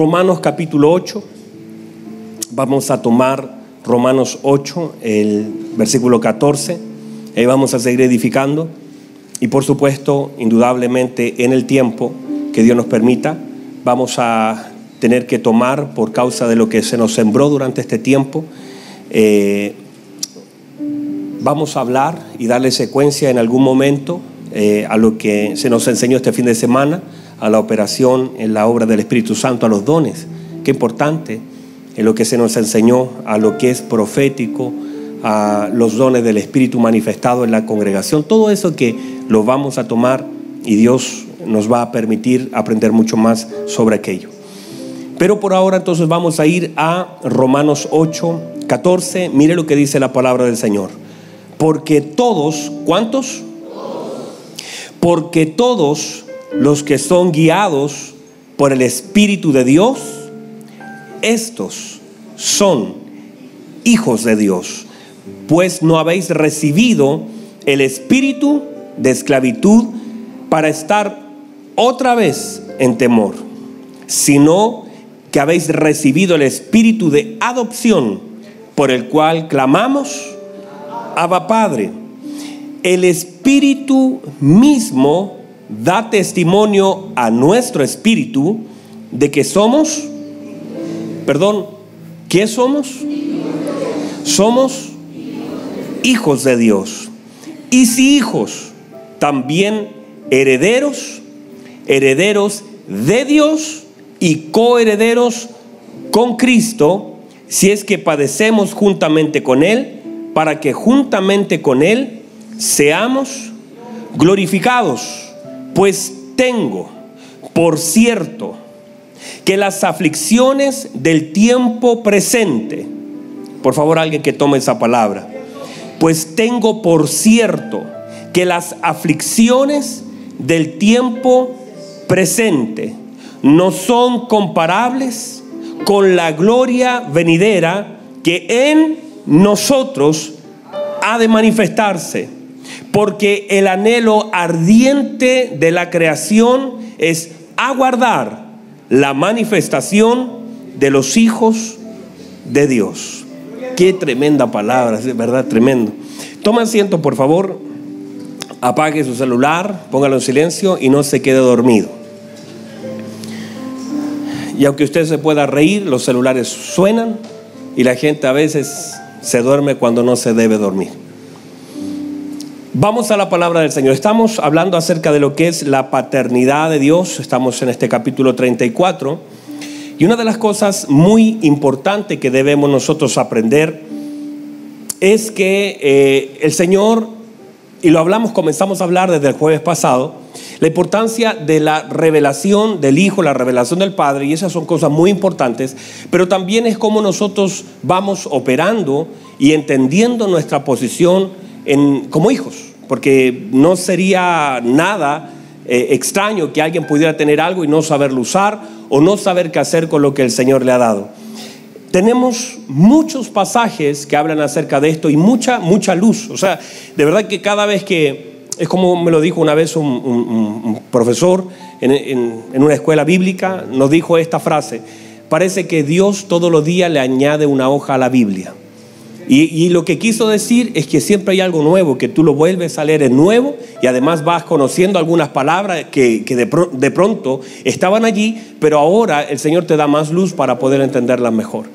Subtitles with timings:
[0.00, 1.22] Romanos capítulo 8.
[2.52, 6.78] Vamos a tomar Romanos 8, el versículo 14.
[7.36, 8.70] Ahí vamos a seguir edificando.
[9.40, 12.14] Y por supuesto, indudablemente, en el tiempo
[12.54, 13.36] que Dios nos permita,
[13.84, 17.98] vamos a tener que tomar por causa de lo que se nos sembró durante este
[17.98, 18.46] tiempo.
[19.10, 19.74] Eh,
[21.42, 24.22] vamos a hablar y darle secuencia en algún momento
[24.54, 27.02] eh, a lo que se nos enseñó este fin de semana,
[27.40, 30.26] a la operación en la obra del Espíritu Santo, a los dones.
[30.64, 31.40] Qué importante
[31.96, 34.72] en lo que se nos enseñó, a lo que es profético,
[35.22, 38.22] a los dones del Espíritu manifestado en la congregación.
[38.22, 38.94] Todo eso que
[39.28, 40.24] lo vamos a tomar
[40.64, 44.28] y Dios nos va a permitir aprender mucho más sobre aquello.
[45.18, 49.28] Pero por ahora entonces vamos a ir a Romanos 8, 14.
[49.28, 50.90] Mire lo que dice la palabra del Señor.
[51.58, 53.42] Porque todos, ¿cuántos?
[54.98, 58.14] Porque todos los que son guiados
[58.56, 59.98] por el Espíritu de Dios,
[61.22, 62.00] estos
[62.36, 62.94] son
[63.84, 64.86] hijos de Dios,
[65.48, 67.22] pues no habéis recibido
[67.66, 68.62] el espíritu
[68.96, 69.84] de esclavitud
[70.48, 71.20] para estar
[71.76, 73.34] otra vez en temor,
[74.06, 74.86] sino
[75.30, 78.20] que habéis recibido el espíritu de adopción
[78.74, 80.36] por el cual clamamos,
[81.16, 81.90] Abba Padre.
[82.82, 85.39] El espíritu mismo
[85.70, 88.60] da testimonio a nuestro espíritu
[89.10, 90.04] de que somos,
[91.26, 91.66] perdón,
[92.28, 92.88] ¿qué somos?
[94.24, 94.90] Somos
[96.02, 97.08] hijos de Dios.
[97.70, 98.72] Y si hijos,
[99.18, 99.88] también
[100.30, 101.22] herederos,
[101.86, 103.84] herederos de Dios
[104.18, 105.48] y coherederos
[106.10, 107.16] con Cristo,
[107.48, 110.00] si es que padecemos juntamente con Él,
[110.34, 112.22] para que juntamente con Él
[112.58, 113.50] seamos
[114.16, 115.29] glorificados.
[115.74, 116.88] Pues tengo,
[117.52, 118.54] por cierto,
[119.44, 122.86] que las aflicciones del tiempo presente,
[123.62, 125.28] por favor alguien que tome esa palabra,
[125.98, 127.82] pues tengo por cierto
[128.32, 130.02] que las aflicciones
[130.38, 131.54] del tiempo
[132.06, 132.94] presente
[133.42, 135.42] no son comparables
[135.84, 140.34] con la gloria venidera que en nosotros
[141.02, 142.39] ha de manifestarse.
[142.92, 148.46] Porque el anhelo ardiente de la creación es aguardar
[148.88, 150.40] la manifestación
[150.78, 151.78] de los hijos
[152.44, 153.24] de Dios.
[153.76, 155.92] Qué tremenda palabra, es verdad, tremendo.
[156.42, 157.58] Toma asiento, por favor.
[158.60, 161.88] Apague su celular, póngalo en silencio y no se quede dormido.
[164.58, 167.16] Y aunque usted se pueda reír, los celulares suenan
[167.76, 170.90] y la gente a veces se duerme cuando no se debe dormir.
[172.72, 173.94] Vamos a la palabra del Señor.
[173.94, 177.18] Estamos hablando acerca de lo que es la paternidad de Dios.
[177.18, 179.18] Estamos en este capítulo 34.
[179.98, 183.82] Y una de las cosas muy importantes que debemos nosotros aprender
[185.00, 187.08] es que eh, el Señor,
[187.82, 190.14] y lo hablamos, comenzamos a hablar desde el jueves pasado,
[190.60, 194.92] la importancia de la revelación del Hijo, la revelación del Padre, y esas son cosas
[194.92, 195.76] muy importantes,
[196.08, 199.08] pero también es cómo nosotros vamos operando
[199.40, 205.30] y entendiendo nuestra posición en, como hijos, porque no sería nada
[205.66, 209.58] eh, extraño que alguien pudiera tener algo y no saberlo usar o no saber qué
[209.58, 211.08] hacer con lo que el Señor le ha dado.
[211.90, 216.30] Tenemos muchos pasajes que hablan acerca de esto y mucha, mucha luz.
[216.30, 216.58] O sea,
[216.96, 221.46] de verdad que cada vez que es como me lo dijo una vez un, profesor
[221.80, 224.82] en, una escuela bíblica, nos dijo esta frase,
[225.28, 228.52] parece que Dios todos los días le añade una hoja a la Biblia.
[229.32, 232.78] Y, lo que quiso decir es que siempre hay algo nuevo, que tú lo vuelves
[232.78, 238.42] a leer en nuevo y además vas conociendo algunas palabras que, de, pronto estaban allí,
[238.58, 241.66] pero ahora el Señor te da más luz para poder entenderlas mejor.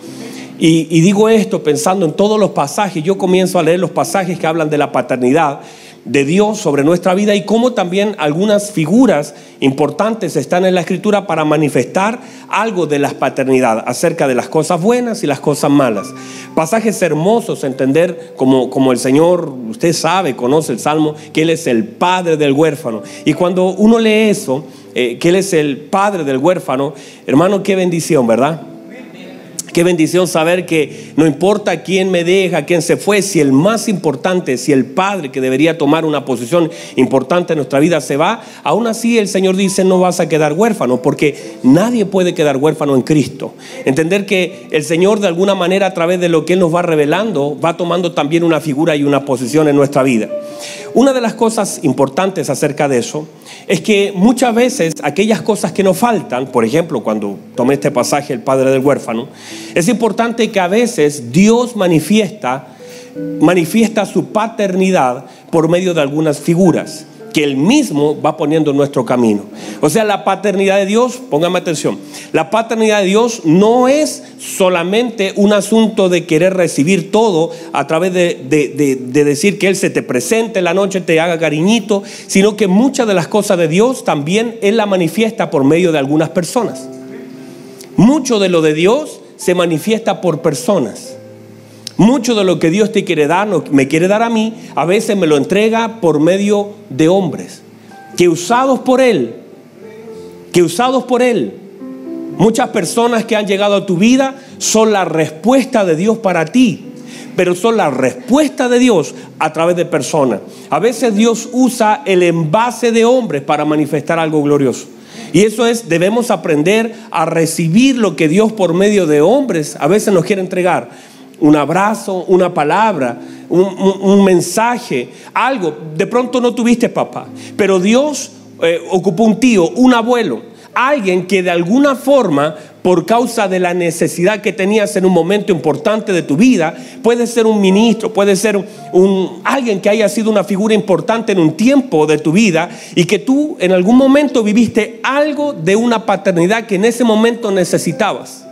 [0.60, 4.38] Y, y digo esto pensando en todos los pasajes, yo comienzo a leer los pasajes
[4.38, 5.62] que hablan de la paternidad
[6.06, 11.26] de Dios sobre nuestra vida y cómo también algunas figuras importantes están en la escritura
[11.26, 16.14] para manifestar algo de la paternidad acerca de las cosas buenas y las cosas malas.
[16.54, 21.66] Pasajes hermosos, entender como, como el Señor, usted sabe, conoce el Salmo, que Él es
[21.66, 23.02] el padre del huérfano.
[23.26, 24.64] Y cuando uno lee eso,
[24.94, 26.94] eh, que Él es el padre del huérfano,
[27.26, 28.62] hermano, qué bendición, ¿verdad?
[29.76, 33.90] Qué bendición saber que no importa quién me deja, quién se fue, si el más
[33.90, 38.42] importante, si el padre que debería tomar una posición importante en nuestra vida se va,
[38.64, 42.96] aún así el Señor dice no vas a quedar huérfano, porque nadie puede quedar huérfano
[42.96, 43.54] en Cristo.
[43.84, 46.82] Entender que el Señor de alguna manera a través de lo que Él nos va
[46.82, 50.30] revelando, va tomando también una figura y una posición en nuestra vida.
[50.96, 53.28] Una de las cosas importantes acerca de eso
[53.68, 58.32] es que muchas veces aquellas cosas que nos faltan, por ejemplo, cuando tomé este pasaje,
[58.32, 59.28] el padre del huérfano,
[59.76, 62.70] es importante que a veces Dios manifiesta,
[63.42, 69.04] manifiesta su paternidad por medio de algunas figuras que Él mismo va poniendo en nuestro
[69.04, 69.44] camino.
[69.82, 72.00] O sea, la paternidad de Dios, póngame atención,
[72.32, 78.14] la paternidad de Dios no es solamente un asunto de querer recibir todo a través
[78.14, 82.56] de, de, decir que Él se te presente en la noche, te haga cariñito, sino
[82.56, 86.30] que muchas de las cosas de Dios también Él la manifiesta por medio de algunas
[86.30, 86.88] personas.
[87.98, 91.18] Mucho de lo de Dios se manifiesta por personas.
[91.98, 95.16] Mucho de lo que Dios te quiere dar, me quiere dar a mí, a veces
[95.16, 97.62] me lo entrega por medio de hombres,
[98.18, 99.36] que usados por Él,
[100.52, 101.54] que usados por Él,
[102.38, 106.84] muchas personas que han llegado a tu vida son la respuesta de Dios para ti,
[107.38, 110.42] pero son la respuesta de Dios a través de personas.
[110.70, 114.88] A veces Dios usa el envase de hombres para manifestar algo glorioso.
[115.32, 119.88] Y eso es, debemos aprender a recibir lo que Dios por medio de hombres a
[119.88, 120.90] veces nos quiere entregar
[121.40, 125.76] un abrazo, una palabra, un, mensaje, algo.
[125.96, 127.28] De pronto no tuviste papá,
[127.58, 130.42] pero Dios eh, ocupó un tío, un abuelo,
[130.74, 135.52] alguien que de alguna forma, por causa de la necesidad que tenías en un momento
[135.52, 138.64] importante de tu vida, puede ser un ministro, puede ser
[139.44, 143.20] alguien que haya sido una figura importante en un tiempo de tu vida y que
[143.20, 148.45] tú en algún momento viviste algo de una paternidad que en ese momento necesitabas.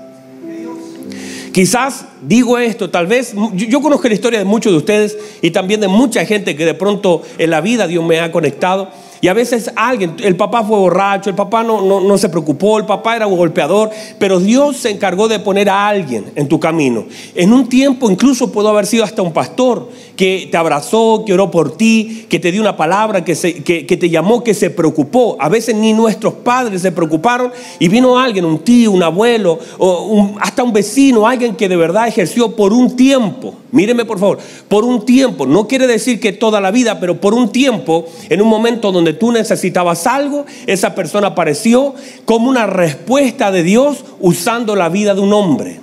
[1.53, 5.81] Quizás digo esto, tal vez, yo, conozco la historia de muchos de ustedes y también
[5.81, 8.89] de mucha gente que de pronto en la vida Dios me ha conectado.
[9.23, 12.77] Y a veces alguien, el papá fue borracho, el papá no, no, no, se preocupó,
[12.77, 13.89] el papá era un golpeador,
[14.19, 17.05] pero Dios se encargó de poner a alguien en tu camino.
[17.33, 19.87] En un tiempo incluso pudo haber sido hasta un pastor
[20.17, 23.85] que te abrazó, que oró por ti, que te dio una palabra, que, se, que,
[23.85, 25.37] te llamó, que se preocupó.
[25.39, 30.35] A veces ni nuestros padres se preocuparon y vino alguien, un tío, un abuelo, o
[30.41, 33.55] hasta un vecino, alguien que de verdad ejerció por un tiempo.
[33.71, 34.37] Míreme por favor,
[34.67, 38.39] por un tiempo, no quiere decir que toda la vida, pero por un tiempo, en
[38.39, 41.95] un momento donde tú necesitabas algo, esa persona apareció
[42.25, 45.79] como una respuesta de Dios usando la vida de un hombre.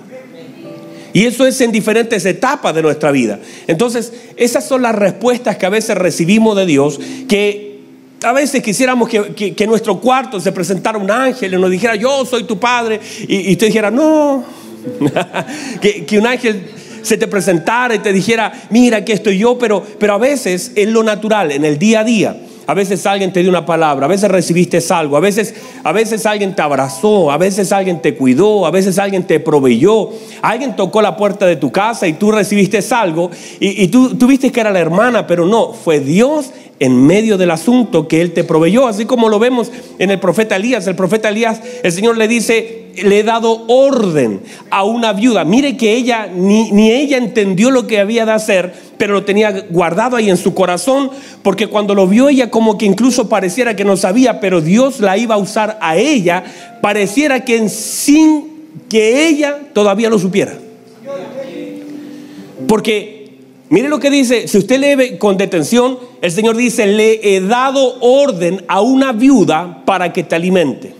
[1.13, 3.39] Y eso es en diferentes etapas de nuestra vida.
[3.67, 7.81] Entonces, esas son las respuestas que a veces recibimos de Dios, que
[8.23, 12.25] a veces quisiéramos que, en nuestro cuarto se presentara un ángel y nos dijera, yo
[12.25, 14.43] soy tu padre, y, usted dijera, no,
[15.81, 16.63] que, que un ángel
[17.01, 20.93] se te presentara y te dijera, mira, aquí estoy yo, pero, pero a veces en
[20.93, 22.37] lo natural, en el día a día,
[22.71, 25.53] a veces alguien te dio una palabra, a veces recibiste algo, a veces,
[25.83, 30.09] a veces alguien te abrazó, a veces alguien te cuidó, a veces alguien te proveyó,
[30.41, 33.29] alguien tocó la puerta de tu casa y tú recibiste algo
[33.59, 37.37] y, y tú, tú viste que era la hermana, pero no, fue Dios en medio
[37.37, 39.69] del asunto que Él te proveyó, así como lo vemos
[39.99, 40.87] en el profeta Elías.
[40.87, 45.43] El profeta Elías, el Señor le dice, le he dado orden a una viuda.
[45.43, 49.65] Mire que ella, ni, ni ella entendió lo que había de hacer, pero lo tenía
[49.69, 51.09] guardado ahí en su corazón,
[51.41, 55.17] porque cuando lo vio ella como que incluso pareciera que no sabía, pero Dios la
[55.17, 56.43] iba a usar a ella,
[56.81, 58.51] pareciera que sin
[58.89, 60.53] que ella todavía lo supiera.
[62.67, 67.41] Porque, mire lo que dice, si usted lee con detención, el Señor dice, le he
[67.41, 70.93] dado orden a una viuda para que te alimente.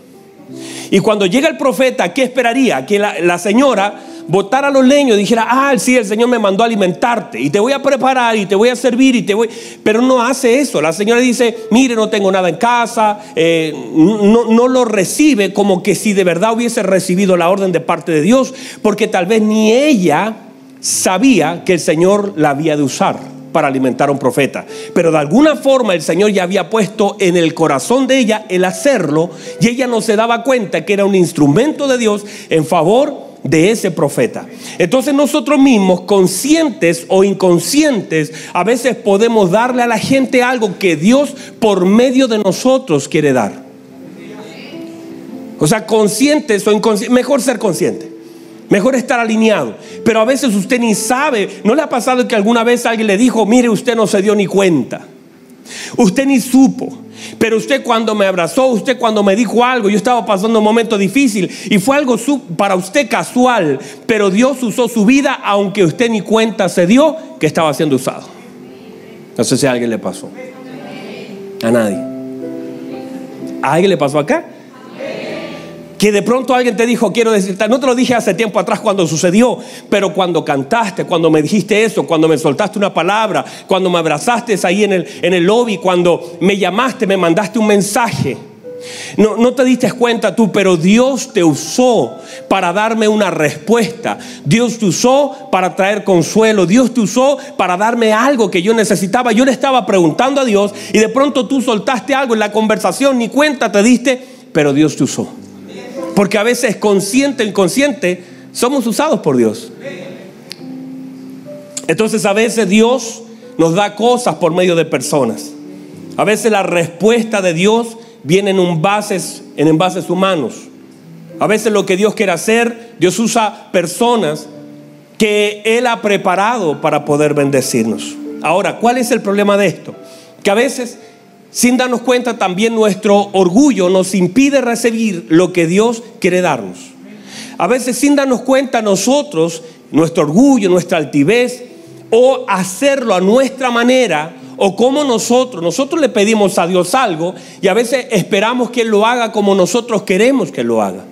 [0.92, 2.84] Y cuando llega el profeta, ¿qué esperaría?
[2.84, 7.40] Que la, señora botara los leños, dijera, ah, sí, el Señor me mandó a alimentarte
[7.40, 9.48] y te voy a preparar y te voy a servir y te voy...
[9.82, 10.82] Pero no hace eso.
[10.82, 15.94] La señora dice, mire, no tengo nada en casa, eh, no lo recibe como que
[15.94, 19.72] si de verdad hubiese recibido la orden de parte de Dios, porque tal vez ni
[19.72, 20.36] ella
[20.80, 24.64] sabía que el Señor la había de usar para alimentar a un profeta.
[24.94, 28.64] Pero de alguna forma el Señor ya había puesto en el corazón de ella el
[28.64, 29.30] hacerlo
[29.60, 33.70] y ella no se daba cuenta que era un instrumento de Dios en favor de
[33.70, 34.46] ese profeta.
[34.78, 40.96] Entonces nosotros mismos, conscientes o inconscientes, a veces podemos darle a la gente algo que
[40.96, 43.62] Dios por medio de nosotros quiere dar.
[45.58, 48.11] O sea, conscientes o inconscientes, mejor ser consciente.
[48.72, 49.74] Mejor estar alineado.
[50.02, 51.60] Pero a veces usted ni sabe.
[51.62, 54.34] ¿No le ha pasado que alguna vez alguien le dijo, mire, usted no se dio
[54.34, 55.02] ni cuenta?
[55.98, 57.00] Usted ni supo.
[57.38, 60.96] Pero usted cuando me abrazó, usted cuando me dijo algo, yo estaba pasando un momento
[60.96, 62.16] difícil y fue algo
[62.56, 67.46] para usted casual, pero Dios usó su vida aunque usted ni cuenta se dio que
[67.46, 68.26] estaba siendo usado.
[69.36, 70.30] No sé si a alguien le pasó.
[71.62, 71.98] A nadie.
[73.60, 74.46] ¿A alguien le pasó acá?
[76.02, 78.80] Que de pronto alguien te dijo, quiero decirte, no te lo dije hace tiempo atrás
[78.80, 83.88] cuando sucedió, pero cuando cantaste, cuando me dijiste eso, cuando me soltaste una palabra, cuando
[83.88, 88.36] me abrazaste ahí en el, en el lobby, cuando me llamaste, me mandaste un mensaje.
[89.16, 92.16] No, no, te diste cuenta tú, pero Dios te usó
[92.48, 94.18] para darme una respuesta.
[94.44, 96.66] Dios te usó para traer consuelo.
[96.66, 99.30] Dios te usó para darme algo que yo necesitaba.
[99.30, 103.18] Yo le estaba preguntando a Dios y de pronto tú soltaste algo en la conversación,
[103.18, 104.20] ni cuenta te diste,
[104.52, 105.41] pero Dios te usó.
[106.14, 109.72] Porque a veces consciente, inconsciente, somos usados por Dios.
[111.88, 113.22] Entonces a veces Dios
[113.58, 115.52] nos da cosas por medio de personas.
[116.16, 120.54] A veces la respuesta de Dios viene en envases, en envases humanos.
[121.40, 124.46] A veces lo que Dios quiere hacer, Dios usa personas
[125.18, 128.16] que Él ha preparado para poder bendecirnos.
[128.42, 129.94] Ahora, ¿cuál es el problema de esto?
[130.42, 130.98] Que a veces
[131.52, 136.78] sin darnos cuenta también nuestro orgullo nos impide recibir lo que Dios quiere darnos.
[137.58, 141.62] A veces sin darnos cuenta nosotros, nuestro orgullo, nuestra altivez,
[142.10, 147.68] o hacerlo a nuestra manera, o como nosotros, nosotros le pedimos a Dios algo y
[147.68, 151.04] a veces esperamos que Él lo haga como nosotros queremos que lo haga.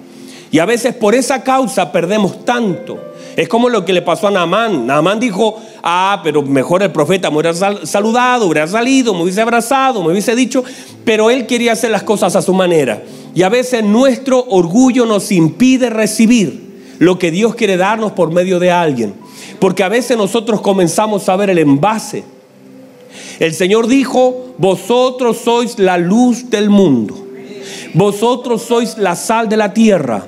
[0.50, 2.98] Y a veces por esa causa perdemos tanto.
[3.36, 4.86] Es como lo que le pasó a Naamán.
[4.86, 7.54] Naamán dijo, ah, pero mejor el profeta me hubiera
[7.86, 10.64] saludado, hubiera salido, me hubiese abrazado, me hubiese dicho,
[11.04, 13.02] pero él quería hacer las cosas a su manera.
[13.34, 18.58] Y a veces nuestro orgullo nos impide recibir lo que Dios quiere darnos por medio
[18.58, 19.14] de alguien.
[19.58, 22.24] Porque a veces nosotros comenzamos a ver el envase.
[23.38, 27.26] El Señor dijo, vosotros sois la luz del mundo.
[27.94, 30.26] Vosotros sois la sal de la tierra.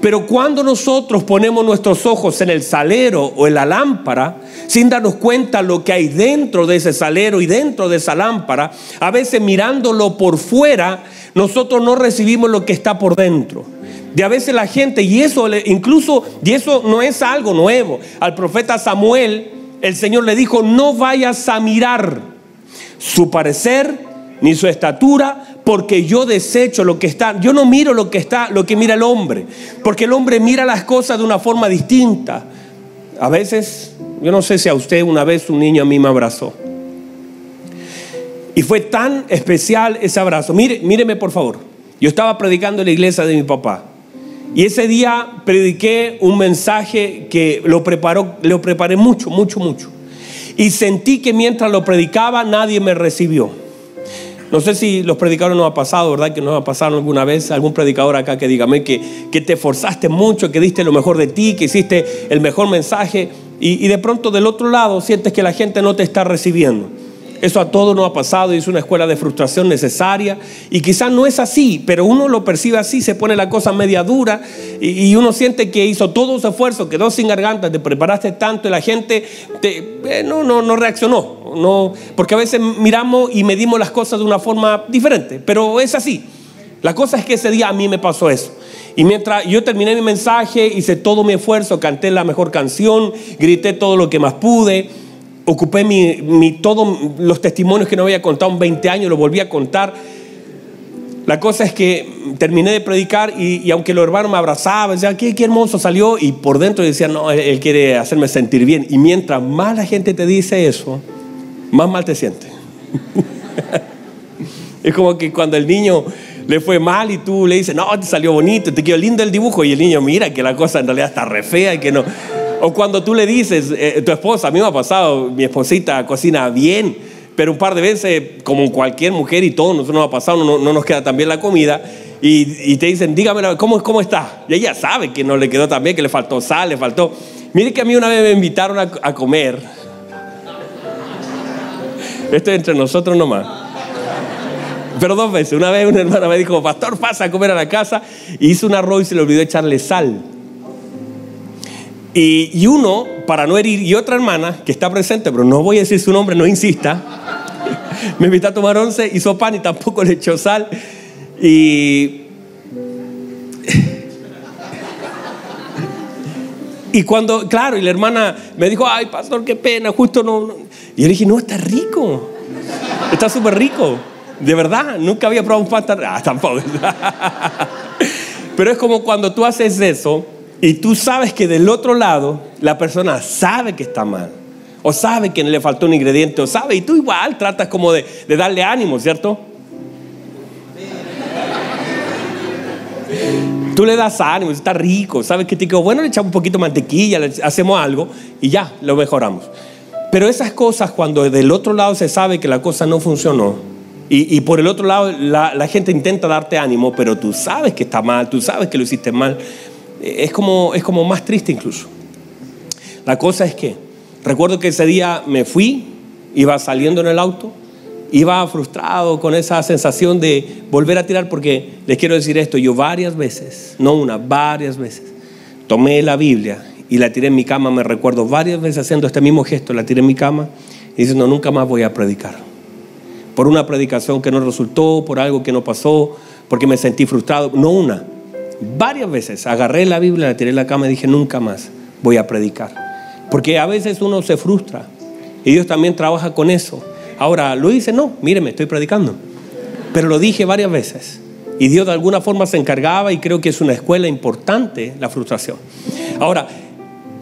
[0.00, 4.36] Pero cuando nosotros ponemos nuestros ojos en el salero o en la lámpara,
[4.66, 8.72] sin darnos cuenta lo que hay dentro de ese salero y dentro de esa lámpara,
[9.00, 13.64] a veces mirándolo por fuera, nosotros no recibimos lo que está por dentro.
[14.14, 17.98] De a veces la gente, y eso incluso, y eso no es algo nuevo.
[18.20, 19.50] Al profeta Samuel,
[19.80, 22.20] el Señor le dijo, no vayas a mirar
[22.98, 24.11] su parecer
[24.42, 27.40] ni su estatura, porque yo desecho lo que está.
[27.40, 29.46] Yo no miro lo que está, lo que mira el hombre,
[29.82, 32.44] porque el hombre mira las cosas de una forma distinta.
[33.20, 36.08] A veces, yo no sé si a usted una vez un niño a mí me
[36.08, 36.52] abrazó.
[38.54, 40.52] Y fue tan especial ese abrazo.
[40.52, 41.60] Mire, míreme por favor.
[42.00, 43.84] Yo estaba predicando en la iglesia de mi papá.
[44.54, 49.88] Y ese día prediqué un mensaje que lo preparó, lo preparé mucho, mucho, mucho.
[50.56, 53.61] Y sentí que mientras lo predicaba nadie me recibió.
[54.52, 56.34] No sé si los predicadores nos ha pasado, ¿verdad?
[56.34, 59.00] Que nos ha pasado alguna vez algún predicador acá que dígame que,
[59.32, 63.30] que te esforzaste mucho, que diste lo mejor de ti, que hiciste el mejor mensaje
[63.60, 66.90] y, y de pronto del otro lado sientes que la gente no te está recibiendo.
[67.42, 70.38] Eso a todos nos ha pasado y es una escuela de frustración necesaria.
[70.70, 74.04] Y quizás no es así, pero uno lo percibe así, se pone la cosa media
[74.04, 74.40] dura
[74.80, 78.70] y, uno siente que hizo todo su esfuerzo, quedó sin garganta, te preparaste tanto y
[78.70, 79.24] la gente
[79.60, 81.52] eh, no, no, no reaccionó.
[81.56, 85.96] No, porque a veces miramos y medimos las cosas de una forma diferente, pero es
[85.96, 86.24] así.
[86.80, 88.52] La cosa es que ese día a mí me pasó eso.
[88.94, 93.72] Y mientras yo terminé mi mensaje, hice todo mi esfuerzo, canté la mejor canción, grité
[93.72, 94.90] todo lo que más pude
[95.44, 99.48] ocupé mi, todos los testimonios que no había contado en 20 años, lo volví a
[99.48, 99.94] contar.
[101.26, 105.34] La cosa es que terminé de predicar y, aunque los hermanos me abrazaban, decían, qué,
[105.34, 108.86] qué hermoso salió, y por dentro decían, no, él, quiere hacerme sentir bien.
[108.90, 111.00] Y mientras más la gente te dice eso,
[111.70, 112.50] más mal te sientes.
[114.82, 116.04] es como que cuando el niño
[116.46, 119.30] le fue mal y tú le dices, no, te salió bonito, te quedó lindo el
[119.30, 121.92] dibujo, y el niño mira que la cosa en realidad está re fea y que
[121.92, 122.04] no.
[122.64, 126.06] O cuando tú le dices, eh, tu esposa, a mí me ha pasado, mi esposita
[126.06, 126.96] cocina bien,
[127.34, 130.72] pero un par de veces, como cualquier mujer y todo, nosotros nos ha pasado, no,
[130.72, 131.82] nos queda tan bien la comida.
[132.20, 134.44] Y, te dicen, dígame, ¿cómo, ¿cómo está?
[134.48, 137.12] Y ella sabe que no le quedó tan bien, que le faltó sal, le faltó.
[137.52, 139.58] Mire que a mí una vez me invitaron a, comer.
[142.30, 143.44] Esto es entre nosotros nomás.
[145.00, 145.54] Pero dos veces.
[145.54, 148.02] Una vez una hermana me dijo, pastor, pasa a comer a la casa.
[148.38, 150.22] Y hizo un arroz y se le olvidó echarle sal.
[152.14, 155.80] Y, uno, para no herir, y otra hermana que está presente, pero no voy a
[155.80, 157.02] decir su nombre, no insista,
[158.18, 160.68] me invitó a tomar once, hizo pan y tampoco le echó sal.
[161.40, 162.18] Y.
[166.94, 170.48] Y cuando, claro, y la hermana me dijo, ay, pastor, qué pena, justo no.
[170.94, 172.28] Y yo le dije, no, está rico.
[173.10, 173.96] Está súper rico.
[174.38, 176.04] De verdad, nunca había probado un pan tan.
[176.04, 176.60] Ah, tampoco.
[178.58, 180.26] Pero es como cuando tú haces eso
[180.64, 184.30] y tú sabes que del otro lado la persona sabe que está mal,
[184.82, 188.06] o sabe que le faltó un ingrediente, o sabe, y tú igual tratas como de,
[188.28, 189.40] darle ánimo, ¿cierto?
[193.74, 195.82] Tú le das ánimo, está rico, ¿sabes qué te digo?
[195.82, 198.06] Bueno, le echamos un poquito de mantequilla, le hacemos algo
[198.40, 199.50] y ya, lo mejoramos.
[200.12, 203.72] Pero esas cosas, cuando del otro lado se sabe que la cosa no funcionó,
[204.14, 208.02] y, por el otro lado la, gente intenta darte ánimo, pero tú sabes que está
[208.02, 209.38] mal, tú sabes que lo hiciste mal,
[210.02, 211.86] es como, es como más triste incluso.
[213.06, 213.76] La cosa es que,
[214.24, 215.84] recuerdo que ese día me fui,
[216.34, 217.52] iba saliendo en el auto,
[218.10, 222.74] iba frustrado con esa sensación de volver a tirar, porque les quiero decir esto, yo
[222.74, 225.12] varias veces, no una, varias veces,
[225.66, 229.20] tomé la Biblia y la tiré en mi cama, me recuerdo varias veces haciendo este
[229.20, 230.48] mismo gesto, la tiré en mi cama
[230.94, 232.36] y diciendo, nunca más voy a predicar.
[233.34, 236.16] Por una predicación que no resultó, por algo que no pasó,
[236.48, 238.04] porque me sentí frustrado, no una,
[238.60, 241.70] varias veces agarré la Biblia, la tiré en la cama y dije, nunca más
[242.02, 242.70] voy a predicar.
[243.30, 244.86] Porque a veces uno se frustra
[245.44, 246.82] y Dios también trabaja con eso.
[247.18, 249.14] Ahora, lo dice, no, míreme, estoy predicando.
[249.92, 251.20] Pero lo dije varias veces.
[251.58, 255.08] Y Dios de alguna forma se encargaba y creo que es una escuela importante la
[255.08, 255.56] frustración.
[256.18, 256.48] Ahora,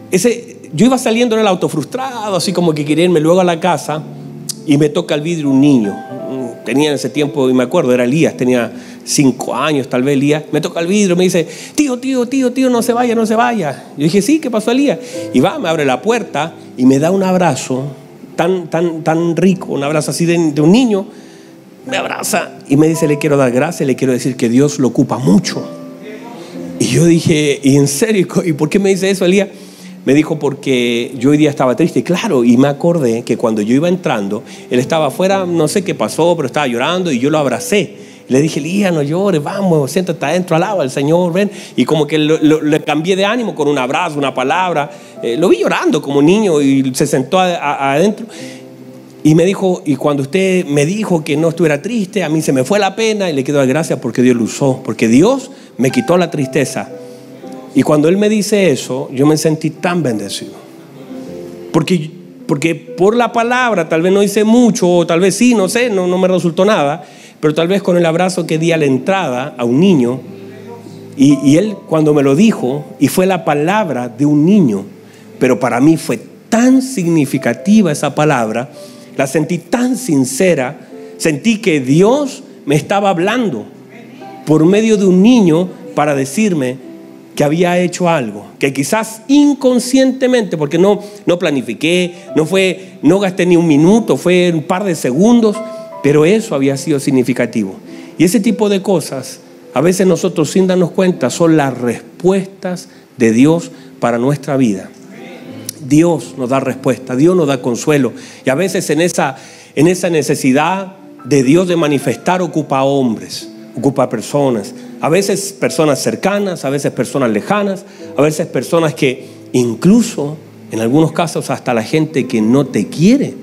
[0.09, 3.43] ese, yo iba saliendo en el auto frustrado, así como que quería irme luego a
[3.43, 4.01] la casa
[4.65, 5.95] y me toca el vidrio un niño.
[6.65, 8.71] Tenía en ese tiempo, y me acuerdo, era Elías, tenía
[9.03, 10.43] cinco años tal vez Elías.
[10.51, 13.35] Me toca el vidrio, me dice, tío, tío, tío, tío, no se vaya, no se
[13.35, 13.85] vaya.
[13.97, 14.99] Yo dije, sí, ¿qué pasó Elías?
[15.33, 17.85] Y va, me abre la puerta y me da un abrazo
[18.35, 21.05] tan, tan, tan rico, un abrazo así de, un niño,
[21.85, 24.87] me abraza y me dice, le quiero dar gracias, le quiero decir que Dios lo
[24.87, 25.63] ocupa mucho.
[26.79, 28.27] Y yo dije, ¿y en serio?
[28.45, 29.49] ¿Y por qué me dice eso, Elías?
[30.03, 33.75] Me dijo porque yo hoy día estaba triste, claro, y me acordé que cuando yo
[33.75, 37.37] iba entrando, él estaba afuera, no sé qué pasó, pero estaba llorando y yo lo
[37.37, 38.00] abracé.
[38.31, 41.51] Le dije, Elías, no llores, vamos, siéntate adentro, alaba al Señor, ven.
[41.75, 44.89] Y como que le cambié de ánimo con un abrazo, una palabra.
[45.21, 48.25] Eh, lo vi llorando como niño y se sentó adentro.
[49.21, 52.53] Y me dijo, y cuando usted me dijo que no estuviera triste, a mí se
[52.53, 55.51] me fue la pena y le quiero dar gracias porque Dios lo usó, porque Dios
[55.75, 56.87] me quitó la tristeza.
[57.75, 60.53] Y cuando Él me dice eso, yo me sentí tan bendecido.
[61.73, 62.09] Porque,
[62.47, 65.89] porque por la palabra, tal vez no hice mucho, o tal vez sí, no sé,
[65.89, 67.05] no, no me resultó nada
[67.41, 70.21] pero tal vez con el abrazo que di a la entrada a un niño,
[71.17, 74.85] y, él cuando me lo dijo, y fue la palabra de un niño,
[75.39, 78.69] pero para mí fue tan significativa esa palabra,
[79.17, 83.65] la sentí tan sincera, sentí que Dios me estaba hablando
[84.45, 86.77] por medio de un niño para decirme
[87.35, 93.45] que había hecho algo, que quizás inconscientemente, porque no, no planifiqué, no fue, no gasté
[93.45, 95.57] ni un minuto, fue un par de segundos,
[96.03, 97.75] pero eso había sido significativo.
[98.17, 99.39] Y ese tipo de cosas,
[99.73, 104.89] a veces nosotros sin darnos cuenta, son las respuestas de Dios para nuestra vida.
[105.87, 108.13] Dios nos da respuesta, Dios nos da consuelo.
[108.45, 109.37] Y a veces en esa,
[109.75, 114.73] en esa necesidad de Dios de manifestar ocupa hombres, ocupa personas.
[115.01, 117.85] A veces personas cercanas, a veces personas lejanas,
[118.17, 120.37] a veces personas que incluso,
[120.71, 123.33] en algunos casos, hasta la gente que no te quiere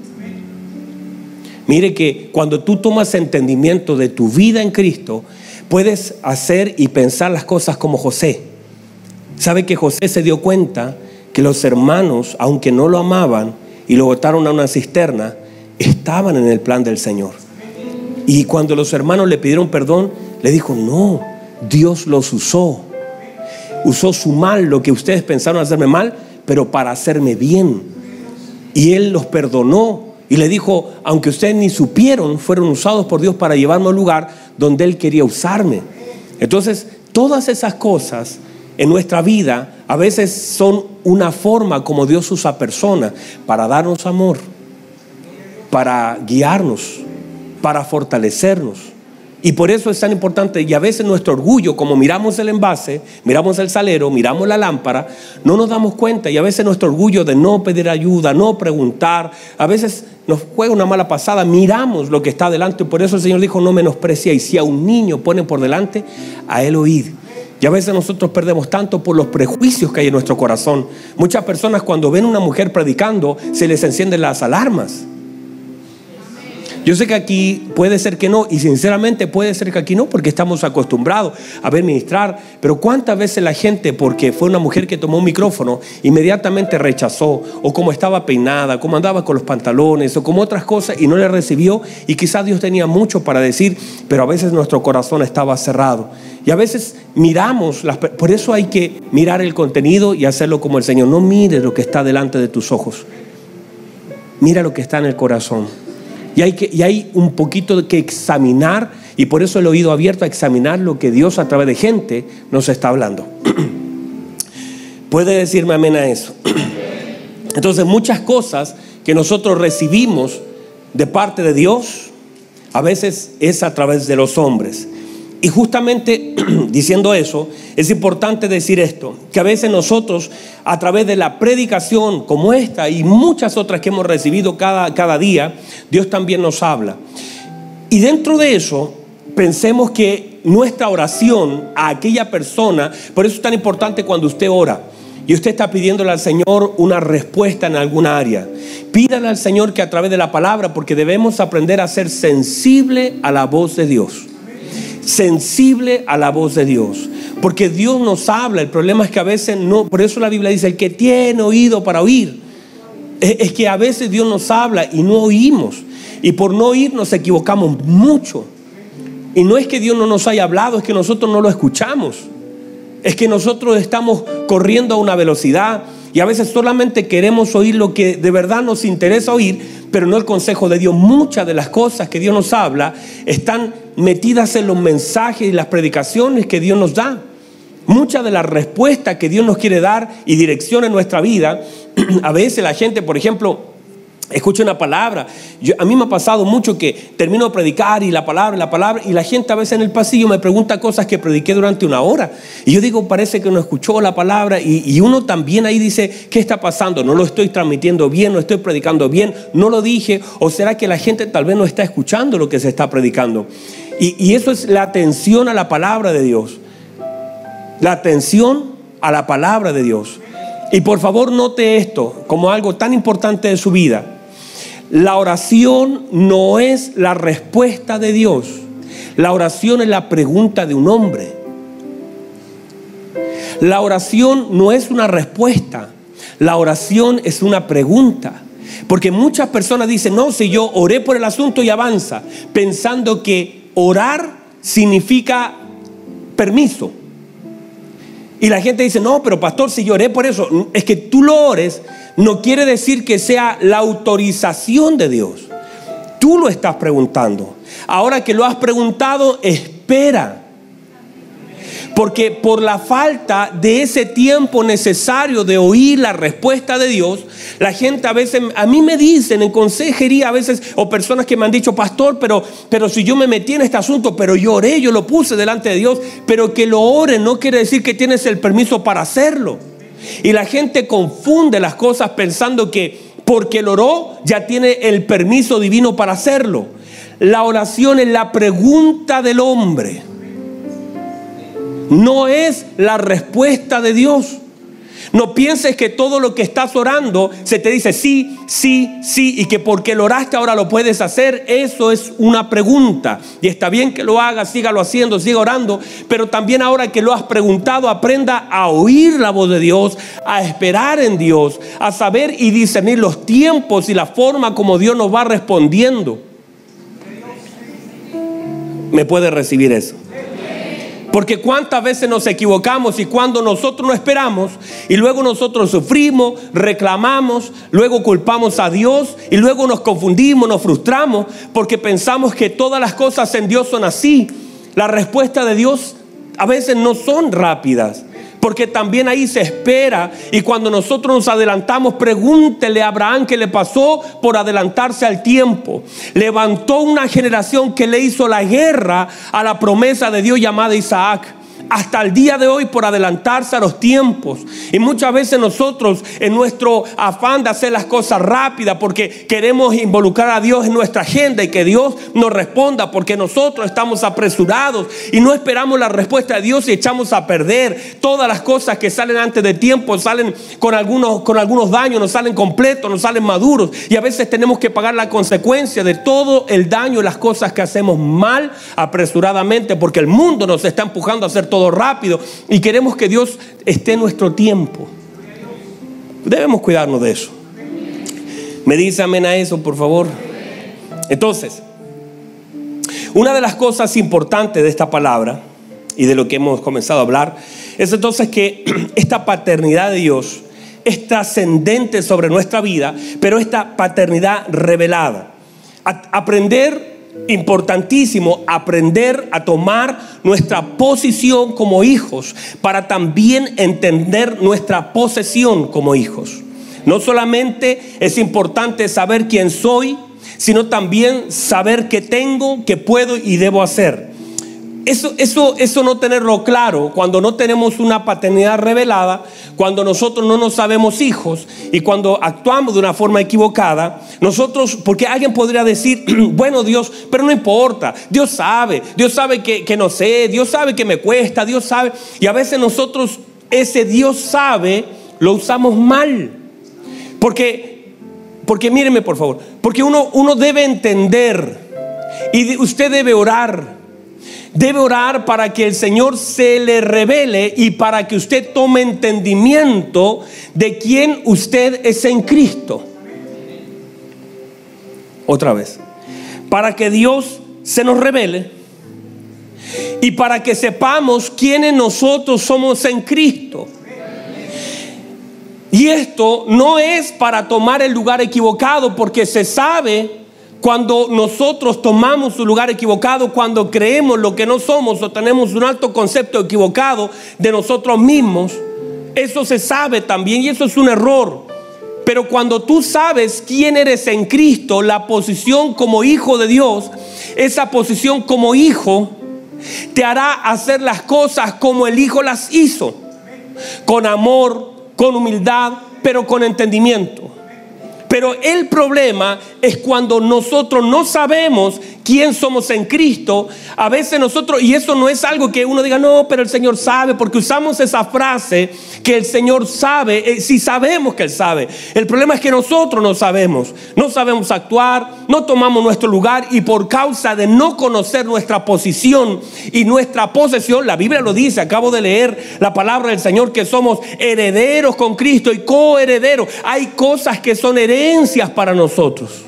[1.68, 5.22] Mire que cuando tú tomas entendimiento de tu vida en Cristo,
[5.68, 8.40] puedes hacer y pensar las cosas como José.
[9.37, 10.96] ¿Sabe que José se dio cuenta
[11.35, 13.54] que los hermanos, aunque no lo amaban
[13.87, 15.35] y lo botaron a una cisterna,
[15.78, 17.33] estaban en el plan del Señor?
[18.26, 20.11] Y cuando los hermanos le pidieron perdón,
[20.42, 21.20] le dijo, no,
[21.68, 22.81] Dios los usó.
[23.85, 26.14] Usó su mal, lo que ustedes pensaron hacerme mal,
[26.46, 27.83] pero para hacerme bien.
[28.72, 33.35] Y Él los perdonó y le dijo, aunque ustedes ni supieron, fueron usados por Dios
[33.37, 35.83] para llevarme a un lugar donde Él quería usarme.
[36.38, 38.38] Entonces, todas esas cosas
[38.77, 43.12] en nuestra vida a veces son una forma como Dios usa personas
[43.47, 44.38] para darnos amor,
[45.71, 47.01] para guiarnos,
[47.62, 48.79] para fortalecernos.
[49.40, 53.01] Y por eso es tan importante, y a veces nuestro orgullo, como miramos el envase,
[53.22, 55.07] miramos el salero, miramos la lámpara,
[55.44, 59.31] no nos damos cuenta, y a veces nuestro orgullo de no pedir ayuda, no preguntar,
[59.57, 63.22] a veces nos juega una mala pasada, miramos lo que está delante, por eso el
[63.22, 66.03] Señor dijo, no menosprecia, y si a un niño ponen por delante,
[66.48, 67.07] a él oíd.
[67.61, 70.87] Y a veces nosotros perdemos tanto por los prejuicios que hay en nuestro corazón.
[71.16, 75.05] Muchas personas cuando ven a una mujer predicando, se les encienden las alarmas.
[76.88, 80.07] Yo sé que aquí puede ser que no, y sinceramente puede ser que aquí no,
[80.07, 84.87] porque estamos acostumbrados a ver ministrar, pero cuántas veces la gente, porque fue una mujer
[84.87, 90.16] que tomó un micrófono, inmediatamente rechazó, o como estaba peinada, como andaba con los pantalones,
[90.16, 93.77] o como otras cosas, y no le recibió, y quizás Dios tenía mucho para decir,
[94.09, 96.09] pero a veces nuestro corazón estaba cerrado.
[96.46, 100.79] Y a veces miramos, las, por eso hay que mirar el contenido y hacerlo como
[100.79, 101.09] el Señor.
[101.09, 103.05] No mires lo que está delante de tus ojos,
[104.40, 105.88] mira lo que está en el corazón.
[106.38, 110.24] Y hay, que, y hay un poquito que examinar y por eso el oído abierto
[110.24, 113.27] a examinar lo que Dios a través de gente nos está hablando.
[115.11, 116.37] ¿Puede decirme amén a eso?
[117.57, 120.40] Entonces muchas cosas que nosotros recibimos
[120.94, 122.11] de parte de Dios,
[122.72, 124.87] a veces es a través de los hombres.
[125.40, 126.35] Y justamente
[126.68, 130.31] diciendo eso, es importante decir esto, que a veces nosotros
[130.64, 135.18] a través de la predicación como esta y muchas otras que hemos recibido cada, cada
[135.18, 135.55] día,
[135.90, 136.96] Dios también nos habla.
[137.90, 138.94] Y dentro de eso,
[139.37, 144.83] pensemos que nuestra oración a aquella persona, por eso es tan importante cuando usted ora,
[145.27, 148.48] y usted está pidiéndole al Señor una respuesta en alguna área.
[148.90, 153.16] Pídale al Señor que a través de la palabra, porque debemos aprender a ser sensible
[153.22, 154.29] a la voz de Dios
[155.09, 157.09] sensible a la voz de Dios.
[157.40, 160.51] Porque Dios nos habla, el problema es que a veces no, por eso la Biblia
[160.51, 162.40] dice, el que tiene oído para oír,
[163.21, 165.77] es, que a veces Dios nos habla y no oímos.
[166.23, 168.44] Y por no oír nos equivocamos mucho.
[169.35, 172.16] Y no es que Dios no nos haya hablado, es que nosotros no lo escuchamos.
[173.03, 175.85] Es que nosotros estamos corriendo a una velocidad
[176.18, 180.16] y a veces solamente queremos oír lo que de verdad nos interesa oír, pero no
[180.16, 180.92] el consejo de Dios.
[180.92, 182.92] Muchas de las cosas que Dios nos habla
[183.24, 187.22] están metidas en los mensajes y las predicaciones que Dios nos da.
[187.87, 191.62] Muchas de las respuestas que Dios nos quiere dar y dirección en nuestra vida,
[192.24, 193.61] a veces la gente, por ejemplo,
[194.31, 195.27] escucha una palabra.
[195.79, 198.71] a mí me ha pasado mucho que termino de predicar y la palabra, y la
[198.71, 201.87] palabra, y la gente a veces en el pasillo me pregunta cosas que prediqué durante
[201.87, 202.33] una hora.
[202.64, 204.61] Y yo digo, parece que no escuchó la palabra.
[204.61, 207.03] Y, y uno también ahí dice, ¿qué está pasando?
[207.05, 210.21] No lo estoy transmitiendo bien, no estoy predicando bien, no lo dije.
[210.41, 213.47] ¿O será que la gente tal vez no está escuchando lo que se está predicando?
[214.01, 216.59] Y, y eso es la atención a la palabra de Dios.
[217.81, 220.21] La atención a la palabra de Dios.
[220.71, 224.17] Y por favor note esto como algo tan importante de su vida.
[224.90, 228.46] La oración no es la respuesta de Dios.
[229.16, 231.33] La oración es la pregunta de un hombre.
[233.61, 235.90] La oración no es una respuesta.
[236.38, 238.42] La oración es una pregunta.
[238.87, 242.22] Porque muchas personas dicen, no, si yo oré por el asunto y avanza,
[242.53, 245.55] pensando que orar significa
[246.37, 246.92] permiso.
[248.40, 251.22] Y la gente dice, no, pero pastor, si yo oré por eso, es que tú
[251.22, 251.83] lo ores
[252.16, 255.48] no quiere decir que sea la autorización de Dios.
[256.20, 257.55] Tú lo estás preguntando.
[257.87, 260.47] Ahora que lo has preguntado, espera.
[261.98, 267.24] Porque por la falta de ese tiempo necesario de oír la respuesta de Dios,
[267.58, 271.37] la gente a veces, a mí me dicen en consejería a veces, o personas que
[271.37, 274.52] me han dicho, pastor, pero, pero si yo me metí en este asunto, pero yo
[274.52, 277.94] oré, yo lo puse delante de Dios, pero que lo ore no quiere decir que
[277.94, 279.58] tienes el permiso para hacerlo.
[280.22, 285.58] Y la gente confunde las cosas pensando que porque lo oró ya tiene el permiso
[285.58, 286.66] divino para hacerlo.
[287.18, 290.02] La oración es la pregunta del hombre.
[291.90, 294.38] No es la respuesta de Dios.
[295.12, 299.46] No pienses que todo lo que estás orando se te dice sí, sí, sí y
[299.46, 301.44] que porque lo oraste ahora lo puedes hacer.
[301.48, 303.20] Eso es una pregunta.
[303.40, 305.81] Y está bien que lo hagas, sígalo haciendo, siga orando.
[306.09, 309.96] Pero también ahora que lo has preguntado, aprenda a oír la voz de Dios,
[310.27, 314.96] a esperar en Dios, a saber y discernir los tiempos y la forma como Dios
[314.96, 316.20] nos va respondiendo.
[318.90, 319.94] ¿Me puede recibir eso?
[321.12, 324.53] Porque cuántas veces nos equivocamos y cuando nosotros no esperamos
[324.88, 331.27] y luego nosotros sufrimos, reclamamos, luego culpamos a Dios y luego nos confundimos, nos frustramos
[331.53, 334.29] porque pensamos que todas las cosas en Dios son así.
[334.75, 335.97] La respuesta de Dios
[336.37, 338.05] a veces no son rápidas.
[338.40, 340.11] Porque también ahí se espera.
[340.31, 345.83] Y cuando nosotros nos adelantamos, pregúntele a Abraham qué le pasó por adelantarse al tiempo.
[346.14, 351.38] Levantó una generación que le hizo la guerra a la promesa de Dios llamada Isaac
[351.70, 354.40] hasta el día de hoy por adelantarse a los tiempos.
[354.72, 360.31] Y muchas veces nosotros en nuestro afán de hacer las cosas rápidas porque queremos involucrar
[360.31, 365.20] a Dios en nuestra agenda y que Dios nos responda porque nosotros estamos apresurados y
[365.20, 369.16] no esperamos la respuesta de Dios y echamos a perder todas las cosas que salen
[369.16, 373.70] antes de tiempo, salen con algunos, con algunos daños, no salen completos, no salen maduros
[373.88, 377.62] y a veces tenemos que pagar la consecuencia de todo el daño las cosas que
[377.62, 382.97] hacemos mal apresuradamente porque el mundo nos está empujando a hacer todo rápido y queremos
[382.97, 384.88] que Dios esté en nuestro tiempo.
[386.25, 387.31] Debemos cuidarnos de eso.
[388.64, 390.07] Me dice amén a eso, por favor.
[391.09, 391.62] Entonces,
[393.14, 395.40] una de las cosas importantes de esta palabra
[395.97, 397.37] y de lo que hemos comenzado a hablar
[397.79, 400.40] es entonces que esta paternidad de Dios
[400.85, 405.35] es trascendente sobre nuestra vida, pero esta paternidad revelada.
[405.85, 415.94] aprender importantísimo aprender a tomar nuestra posición como hijos para también entender nuestra posesión como
[415.94, 416.42] hijos.
[416.87, 419.98] No solamente es importante saber quién soy,
[420.38, 424.17] sino también saber qué tengo, qué puedo y debo hacer.
[424.88, 429.22] Eso, eso, eso no tenerlo claro, cuando no tenemos una paternidad revelada,
[429.55, 435.07] cuando nosotros no nos sabemos hijos y cuando actuamos de una forma equivocada, nosotros, porque
[435.07, 439.90] alguien podría decir, bueno Dios, pero no importa, Dios sabe, Dios sabe que, que no
[439.90, 443.18] sé, Dios sabe que me cuesta, Dios sabe, y a veces nosotros
[443.51, 444.87] ese Dios sabe
[445.18, 446.31] lo usamos mal,
[447.20, 447.92] porque,
[448.46, 451.59] porque míreme por favor, porque uno, uno debe entender
[452.33, 453.78] y usted debe orar
[454.54, 460.24] debe orar para que el Señor se le revele y para que usted tome entendimiento
[460.54, 462.84] de quién usted es en Cristo.
[465.26, 465.78] Otra vez.
[466.48, 468.50] Para que Dios se nos revele
[470.00, 473.68] y para que sepamos quiénes nosotros somos en Cristo.
[475.70, 480.11] Y esto no es para tomar el lugar equivocado porque se sabe
[480.61, 485.62] cuando nosotros tomamos su lugar equivocado, cuando creemos lo que no somos o tenemos un
[485.62, 488.53] alto concepto equivocado de nosotros mismos,
[489.14, 491.47] eso se sabe también y eso es un error.
[492.05, 496.90] Pero cuando tú sabes quién eres en Cristo, la posición como hijo de Dios,
[497.37, 499.11] esa posición como hijo
[499.94, 502.94] te hará hacer las cosas como el hijo las hizo,
[503.85, 507.38] con amor, con humildad, pero con entendimiento.
[508.18, 513.49] Pero el problema es cuando nosotros no sabemos quién somos en Cristo.
[513.77, 516.79] A veces nosotros, y eso no es algo que uno diga, no, pero el Señor
[516.79, 518.71] sabe, porque usamos esa frase
[519.03, 521.68] que el Señor sabe, eh, si sabemos que Él sabe.
[521.92, 526.62] El problema es que nosotros no sabemos, no sabemos actuar, no tomamos nuestro lugar y
[526.62, 529.40] por causa de no conocer nuestra posición
[529.71, 533.66] y nuestra posesión, la Biblia lo dice, acabo de leer la palabra del Señor que
[533.66, 536.49] somos herederos con Cristo y coherederos.
[536.64, 539.47] Hay cosas que son herencias para nosotros.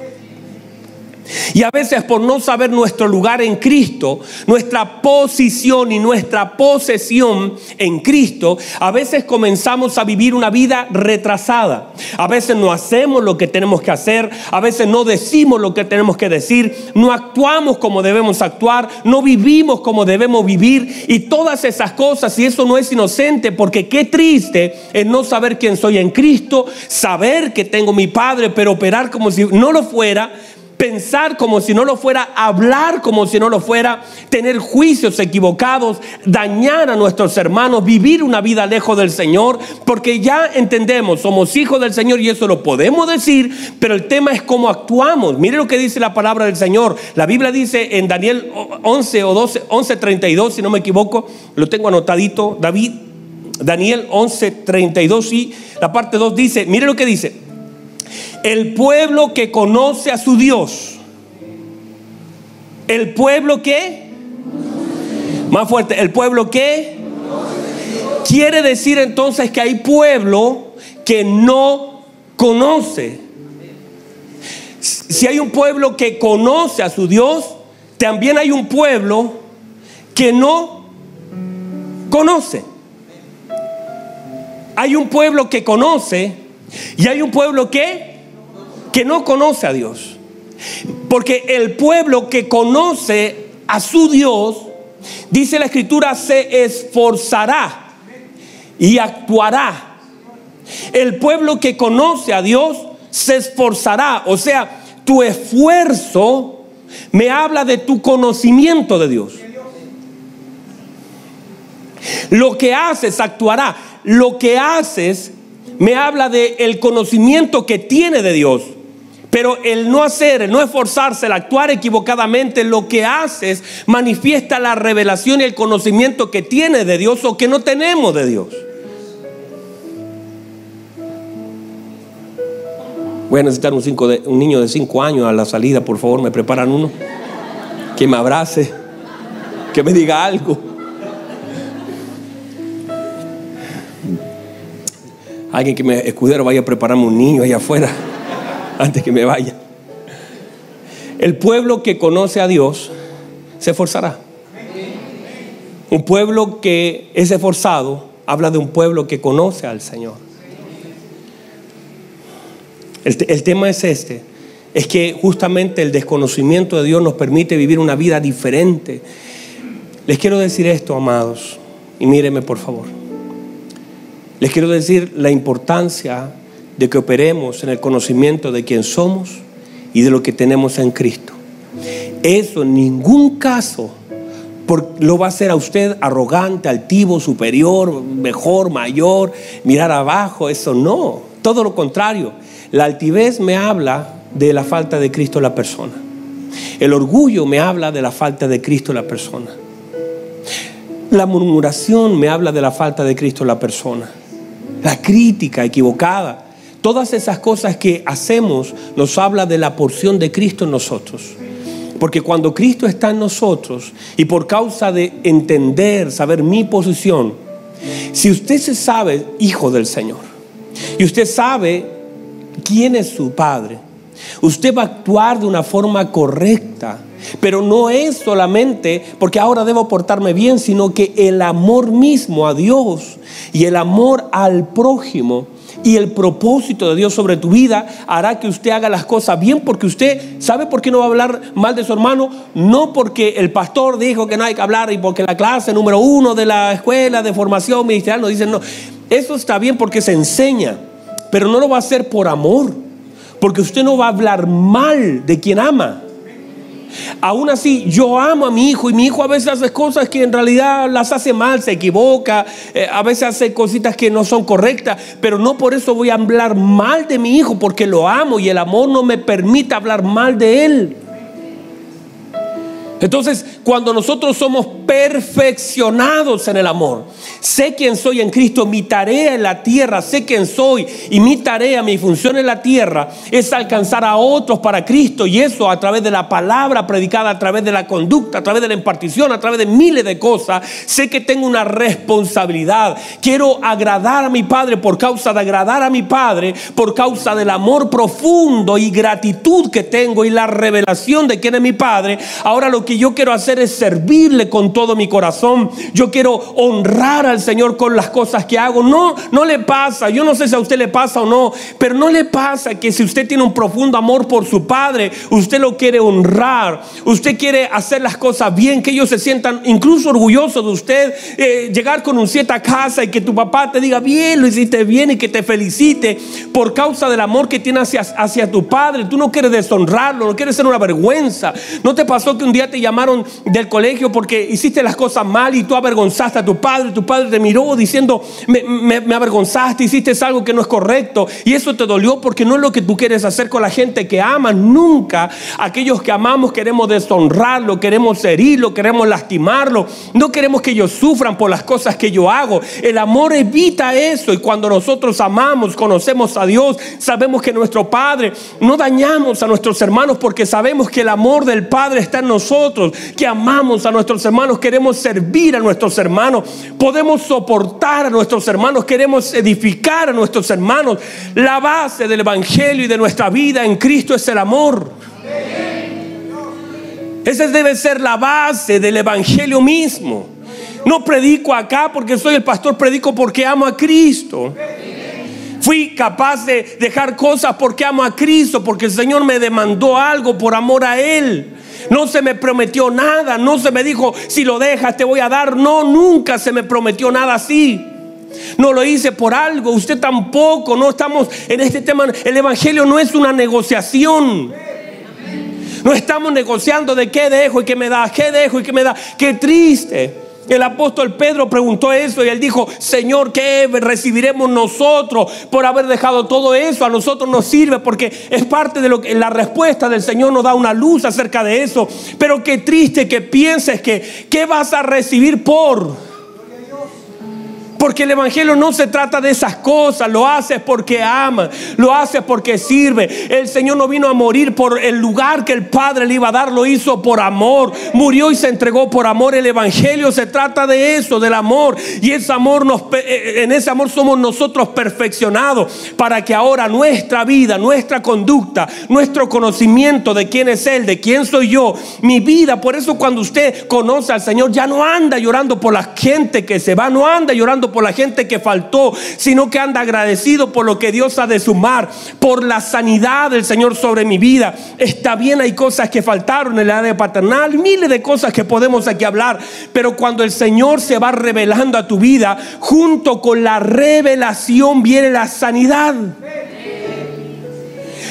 [1.54, 7.54] Y a veces por no saber nuestro lugar en Cristo, nuestra posición y nuestra posesión
[7.78, 11.92] en Cristo, a veces comenzamos a vivir una vida retrasada.
[12.16, 15.84] A veces no hacemos lo que tenemos que hacer, a veces no decimos lo que
[15.84, 21.64] tenemos que decir, no actuamos como debemos actuar, no vivimos como debemos vivir y todas
[21.64, 22.38] esas cosas.
[22.38, 26.66] Y eso no es inocente porque qué triste es no saber quién soy en Cristo,
[26.88, 30.32] saber que tengo mi Padre, pero operar como si no lo fuera
[30.80, 35.98] pensar como si no lo fuera, hablar como si no lo fuera, tener juicios equivocados,
[36.24, 41.82] dañar a nuestros hermanos, vivir una vida lejos del Señor, porque ya entendemos, somos hijos
[41.82, 45.38] del Señor y eso lo podemos decir, pero el tema es cómo actuamos.
[45.38, 46.96] Mire lo que dice la palabra del Señor.
[47.14, 48.50] La Biblia dice en Daniel
[48.82, 52.92] 11 o 12, 11, 32, si no me equivoco, lo tengo anotadito, David,
[53.62, 57.49] Daniel 11, 32 y la parte 2 dice, mire lo que dice,
[58.42, 60.96] el pueblo que conoce a su Dios.
[62.88, 64.10] El pueblo que...
[65.50, 66.98] Más fuerte, el pueblo que...
[68.26, 70.74] Quiere decir entonces que hay pueblo
[71.04, 72.04] que no
[72.36, 73.18] conoce.
[74.80, 77.44] Si hay un pueblo que conoce a su Dios,
[77.98, 79.32] también hay un pueblo
[80.14, 80.86] que no
[82.08, 82.62] conoce.
[84.76, 86.34] Hay un pueblo que conoce
[86.96, 88.09] y hay un pueblo que
[88.92, 90.16] que no conoce a Dios.
[91.08, 94.56] Porque el pueblo que conoce a su Dios,
[95.30, 97.94] dice la escritura, se esforzará
[98.78, 99.98] y actuará.
[100.92, 102.76] El pueblo que conoce a Dios
[103.10, 104.22] se esforzará.
[104.26, 106.64] O sea, tu esfuerzo
[107.12, 109.32] me habla de tu conocimiento de Dios.
[112.30, 113.76] Lo que haces actuará.
[114.04, 115.32] Lo que haces
[115.78, 118.62] me habla de el conocimiento que tiene de Dios.
[119.30, 124.74] Pero el no hacer, el no esforzarse, el actuar equivocadamente, lo que haces manifiesta la
[124.74, 128.48] revelación y el conocimiento que tiene de Dios o que no tenemos de Dios.
[133.30, 136.32] Voy a necesitar un, un niño de 5 años a la salida, por favor, me
[136.32, 136.90] preparan uno.
[137.96, 138.72] Que me abrace,
[139.72, 140.58] que me diga algo.
[145.52, 147.90] Alguien que me escudero vaya a prepararme un niño allá afuera
[148.80, 149.54] antes que me vaya.
[151.18, 152.90] El pueblo que conoce a Dios
[153.58, 154.18] se esforzará.
[155.90, 160.14] Un pueblo que es esforzado habla de un pueblo que conoce al Señor.
[163.04, 164.22] El, el tema es este.
[164.72, 169.02] es que justamente el desconocimiento de Dios nos permite vivir una vida diferente.
[170.06, 171.58] Les quiero decir esto, amados,
[171.98, 172.86] y míreme por favor.
[174.38, 176.32] Les quiero decir la importancia
[176.80, 179.32] de que operemos en el conocimiento de quién somos
[179.92, 181.34] y de lo que tenemos en Cristo.
[182.22, 183.90] Eso en ningún caso
[184.98, 189.30] lo va a hacer a usted arrogante, altivo, superior, mejor, mayor,
[189.62, 191.20] mirar abajo, eso no.
[191.42, 192.32] Todo lo contrario.
[192.70, 195.92] La altivez me habla de la falta de Cristo en la persona.
[196.78, 199.50] El orgullo me habla de la falta de Cristo en la persona.
[201.10, 204.10] La murmuración me habla de la falta de Cristo en la persona.
[204.82, 206.46] La crítica equivocada.
[206.80, 211.22] Todas esas cosas que hacemos nos habla de la porción de Cristo en nosotros.
[211.98, 217.34] Porque cuando Cristo está en nosotros y por causa de entender, saber mi posición,
[218.12, 220.20] si usted se sabe hijo del Señor
[220.98, 221.84] y usted sabe
[222.64, 223.78] quién es su Padre,
[224.40, 227.00] usted va a actuar de una forma correcta.
[227.38, 232.54] Pero no es solamente porque ahora debo portarme bien, sino que el amor mismo a
[232.54, 233.18] Dios
[233.52, 235.46] y el amor al prójimo
[235.82, 239.60] y el propósito de Dios sobre tu vida hará que usted haga las cosas bien
[239.60, 243.34] porque usted sabe por qué no va a hablar mal de su hermano, no porque
[243.38, 246.46] el pastor dijo que no hay que hablar y porque la clase número uno de
[246.46, 248.60] la escuela de formación ministerial nos dice no.
[249.08, 250.78] Eso está bien porque se enseña,
[251.32, 252.72] pero no lo va a hacer por amor,
[253.40, 256.02] porque usted no va a hablar mal de quien ama.
[257.20, 260.22] Aún así, yo amo a mi hijo y mi hijo a veces hace cosas que
[260.22, 264.44] en realidad las hace mal, se equivoca, eh, a veces hace cositas que no son
[264.44, 268.38] correctas, pero no por eso voy a hablar mal de mi hijo, porque lo amo
[268.38, 270.96] y el amor no me permite hablar mal de él.
[273.00, 277.04] Entonces, cuando nosotros somos perfeccionados en el amor,
[277.40, 281.38] sé quién soy en Cristo, mi tarea en la tierra, sé quién soy y mi
[281.38, 285.80] tarea, mi función en la tierra es alcanzar a otros para Cristo y eso a
[285.80, 289.32] través de la palabra predicada, a través de la conducta, a través de la impartición,
[289.32, 292.96] a través de miles de cosas, sé que tengo una responsabilidad.
[293.22, 297.50] Quiero agradar a mi Padre por causa de agradar a mi Padre, por causa del
[297.50, 302.18] amor profundo y gratitud que tengo y la revelación de quién es mi Padre.
[302.44, 305.70] Ahora lo que yo quiero hacer es servirle con todo mi corazón.
[305.94, 308.82] Yo quiero honrar al Señor con las cosas que hago.
[308.82, 310.10] No, no le pasa.
[310.10, 312.90] Yo no sé si a usted le pasa o no, pero no le pasa que
[312.90, 316.82] si usted tiene un profundo amor por su padre, usted lo quiere honrar.
[317.04, 321.14] Usted quiere hacer las cosas bien, que ellos se sientan incluso orgullosos de usted.
[321.38, 324.48] Eh, llegar con un siete a casa y que tu papá te diga bien, lo
[324.48, 326.18] hiciste bien y que te felicite
[326.52, 329.04] por causa del amor que tiene hacia, hacia tu padre.
[329.04, 331.54] Tú no quieres deshonrarlo, no quieres ser una vergüenza.
[331.84, 335.54] ¿No te pasó que un día te llamaron del colegio porque hiciste las cosas mal
[335.54, 340.44] y tú avergonzaste a tu padre, tu padre te miró diciendo, me, avergonzaste, hiciste algo
[340.44, 343.24] que no es correcto y eso te dolió porque no es lo que tú quieres
[343.24, 344.54] hacer con la gente que amas.
[344.54, 351.36] Nunca aquellos que amamos queremos deshonrarlo, queremos herirlo, queremos lastimarlo, no queremos que ellos sufran
[351.36, 352.60] por las cosas que yo hago.
[352.82, 358.32] El amor evita eso y cuando nosotros amamos, conocemos a Dios, sabemos que nuestro Padre,
[358.60, 362.69] no dañamos a nuestros hermanos porque sabemos que el amor del Padre está en nosotros
[363.16, 366.44] que amamos a nuestros hermanos, queremos servir a nuestros hermanos,
[366.78, 370.98] podemos soportar a nuestros hermanos, queremos edificar a nuestros hermanos.
[371.34, 374.92] La base del Evangelio y de nuestra vida en Cristo es el amor.
[377.24, 380.28] Esa debe ser la base del Evangelio mismo.
[380.86, 384.54] No predico acá porque soy el pastor, predico porque amo a Cristo.
[385.60, 390.38] Fui capaz de dejar cosas porque amo a Cristo, porque el Señor me demandó algo
[390.38, 391.54] por amor a Él.
[391.88, 395.28] No se me prometió nada, no se me dijo, si lo dejas te voy a
[395.28, 395.56] dar.
[395.56, 397.86] No, nunca se me prometió nada así.
[398.58, 402.06] No lo hice por algo, usted tampoco, no estamos en este tema.
[402.24, 404.52] El Evangelio no es una negociación.
[405.82, 408.84] No estamos negociando de qué dejo y qué me da, qué dejo y qué me
[408.84, 408.94] da.
[409.16, 410.29] Qué triste.
[410.50, 416.26] El apóstol Pedro preguntó eso y él dijo, Señor, ¿qué recibiremos nosotros por haber dejado
[416.26, 416.84] todo eso?
[416.84, 420.42] A nosotros nos sirve porque es parte de lo que la respuesta del Señor nos
[420.42, 421.86] da una luz acerca de eso.
[422.18, 426.09] Pero qué triste que pienses que, ¿qué vas a recibir por?
[427.80, 432.20] Porque el Evangelio no se trata de esas cosas, lo haces porque ama, lo haces
[432.22, 433.08] porque sirve.
[433.30, 436.32] El Señor no vino a morir por el lugar que el Padre le iba a
[436.32, 437.72] dar, lo hizo por amor.
[437.94, 439.34] Murió y se entregó por amor.
[439.34, 441.74] El Evangelio se trata de eso, del amor.
[442.02, 446.68] Y ese amor nos, eh, eh, en ese amor somos nosotros perfeccionados para que ahora
[446.68, 451.72] nuestra vida, nuestra conducta, nuestro conocimiento de quién es Él, de quién soy yo,
[452.02, 452.60] mi vida.
[452.60, 456.60] Por eso cuando usted conoce al Señor ya no anda llorando por la gente que
[456.60, 460.64] se va, no anda llorando por la gente que faltó, sino que anda agradecido por
[460.64, 464.54] lo que Dios ha de sumar, por la sanidad del Señor sobre mi vida.
[464.78, 468.86] Está bien, hay cosas que faltaron en la área paternal, miles de cosas que podemos
[468.88, 469.38] aquí hablar,
[469.72, 475.10] pero cuando el Señor se va revelando a tu vida, junto con la revelación viene
[475.10, 475.94] la sanidad.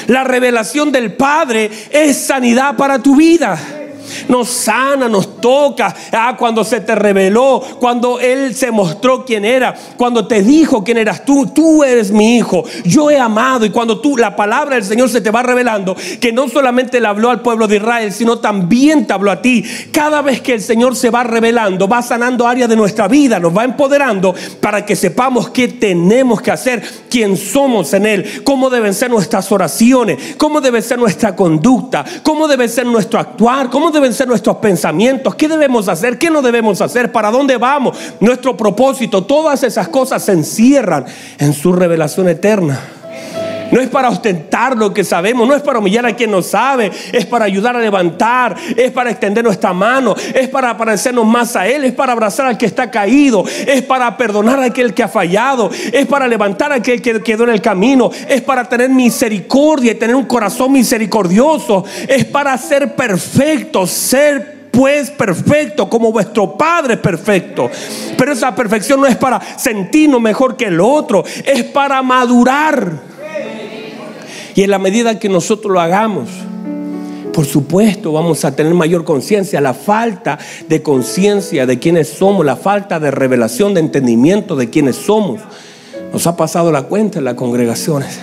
[0.06, 3.79] La revelación del Padre es sanidad para tu vida
[4.28, 5.94] nos sana, nos toca.
[6.12, 10.98] Ah, cuando se te reveló, cuando Él se mostró quién era, cuando te dijo quién
[10.98, 13.64] eras tú, tú eres mi hijo, yo he amado.
[13.64, 17.06] Y cuando tú, la palabra del Señor se te va revelando, que no solamente le
[17.06, 19.64] habló al pueblo de Israel, sino también te habló a ti.
[19.92, 23.56] Cada vez que el Señor se va revelando, va sanando áreas de nuestra vida, nos
[23.56, 28.94] va empoderando para que sepamos qué tenemos que hacer, quién somos en Él, cómo deben
[28.94, 34.14] ser nuestras oraciones, cómo debe ser nuestra conducta, cómo debe ser nuestro actuar, cómo deben
[34.14, 39.24] ser nuestros pensamientos, qué debemos hacer, qué no debemos hacer, para dónde vamos, nuestro propósito,
[39.24, 41.04] todas esas cosas se encierran
[41.38, 42.99] en su revelación eterna.
[43.70, 46.90] No es para ostentar lo que sabemos, no es para humillar a quien no sabe,
[47.12, 51.66] es para ayudar a levantar, es para extender nuestra mano, es para parecernos más a
[51.66, 55.08] Él, es para abrazar al que está caído, es para perdonar a aquel que ha
[55.08, 59.92] fallado, es para levantar a aquel que quedó en el camino, es para tener misericordia
[59.92, 66.94] y tener un corazón misericordioso, es para ser perfecto, ser pues perfecto, como vuestro Padre
[66.94, 67.70] es perfecto.
[68.16, 73.09] Pero esa perfección no es para sentirnos mejor que el otro, es para madurar.
[74.60, 76.28] Y en la medida que nosotros lo hagamos,
[77.32, 79.58] por supuesto, vamos a tener mayor conciencia.
[79.58, 80.38] La falta
[80.68, 85.40] de conciencia de quiénes somos, la falta de revelación, de entendimiento de quiénes somos,
[86.12, 88.20] nos ha pasado la cuenta en las congregaciones.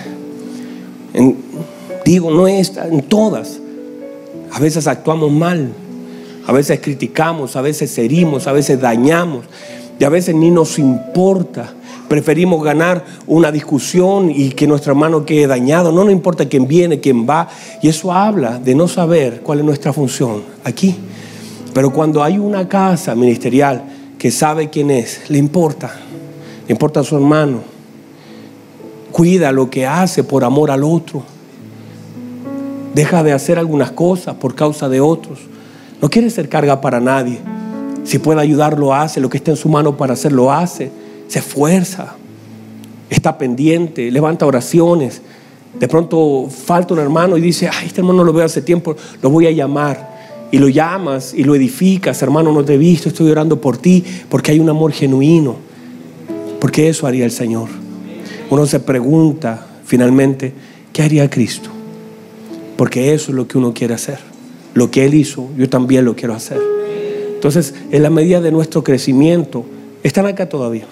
[2.04, 3.58] digo, no es en todas.
[4.52, 5.72] A veces actuamos mal,
[6.46, 9.44] a veces criticamos, a veces herimos, a veces dañamos,
[9.98, 11.74] y a veces ni nos importa
[12.08, 15.92] Preferimos ganar una discusión y que nuestro hermano quede dañado.
[15.92, 17.48] No nos importa quién viene, quién va.
[17.82, 20.96] Y eso habla de no saber cuál es nuestra función aquí.
[21.74, 23.84] Pero cuando hay una casa ministerial
[24.18, 25.90] que sabe quién es, le importa.
[26.66, 27.58] Le importa a su hermano.
[29.12, 31.22] Cuida lo que hace por amor al otro.
[32.94, 35.40] Deja de hacer algunas cosas por causa de otros.
[36.00, 37.38] No quiere ser carga para nadie.
[38.04, 39.20] Si puede ayudar, lo hace.
[39.20, 40.90] Lo que está en su mano para hacer, lo hace
[41.28, 42.16] se esfuerza,
[43.08, 45.22] está pendiente, levanta oraciones.
[45.78, 48.96] De pronto falta un hermano y dice, ay, este hermano no lo veo hace tiempo,
[49.22, 50.18] lo voy a llamar.
[50.50, 54.02] Y lo llamas y lo edificas, hermano, no te he visto, estoy orando por ti,
[54.30, 55.56] porque hay un amor genuino.
[56.58, 57.68] Porque eso haría el Señor.
[58.50, 60.54] Uno se pregunta finalmente,
[60.92, 61.68] ¿qué haría Cristo?
[62.76, 64.18] Porque eso es lo que uno quiere hacer.
[64.72, 66.60] Lo que Él hizo, yo también lo quiero hacer.
[67.34, 69.66] Entonces, en la medida de nuestro crecimiento,
[70.02, 70.86] ¿están acá todavía?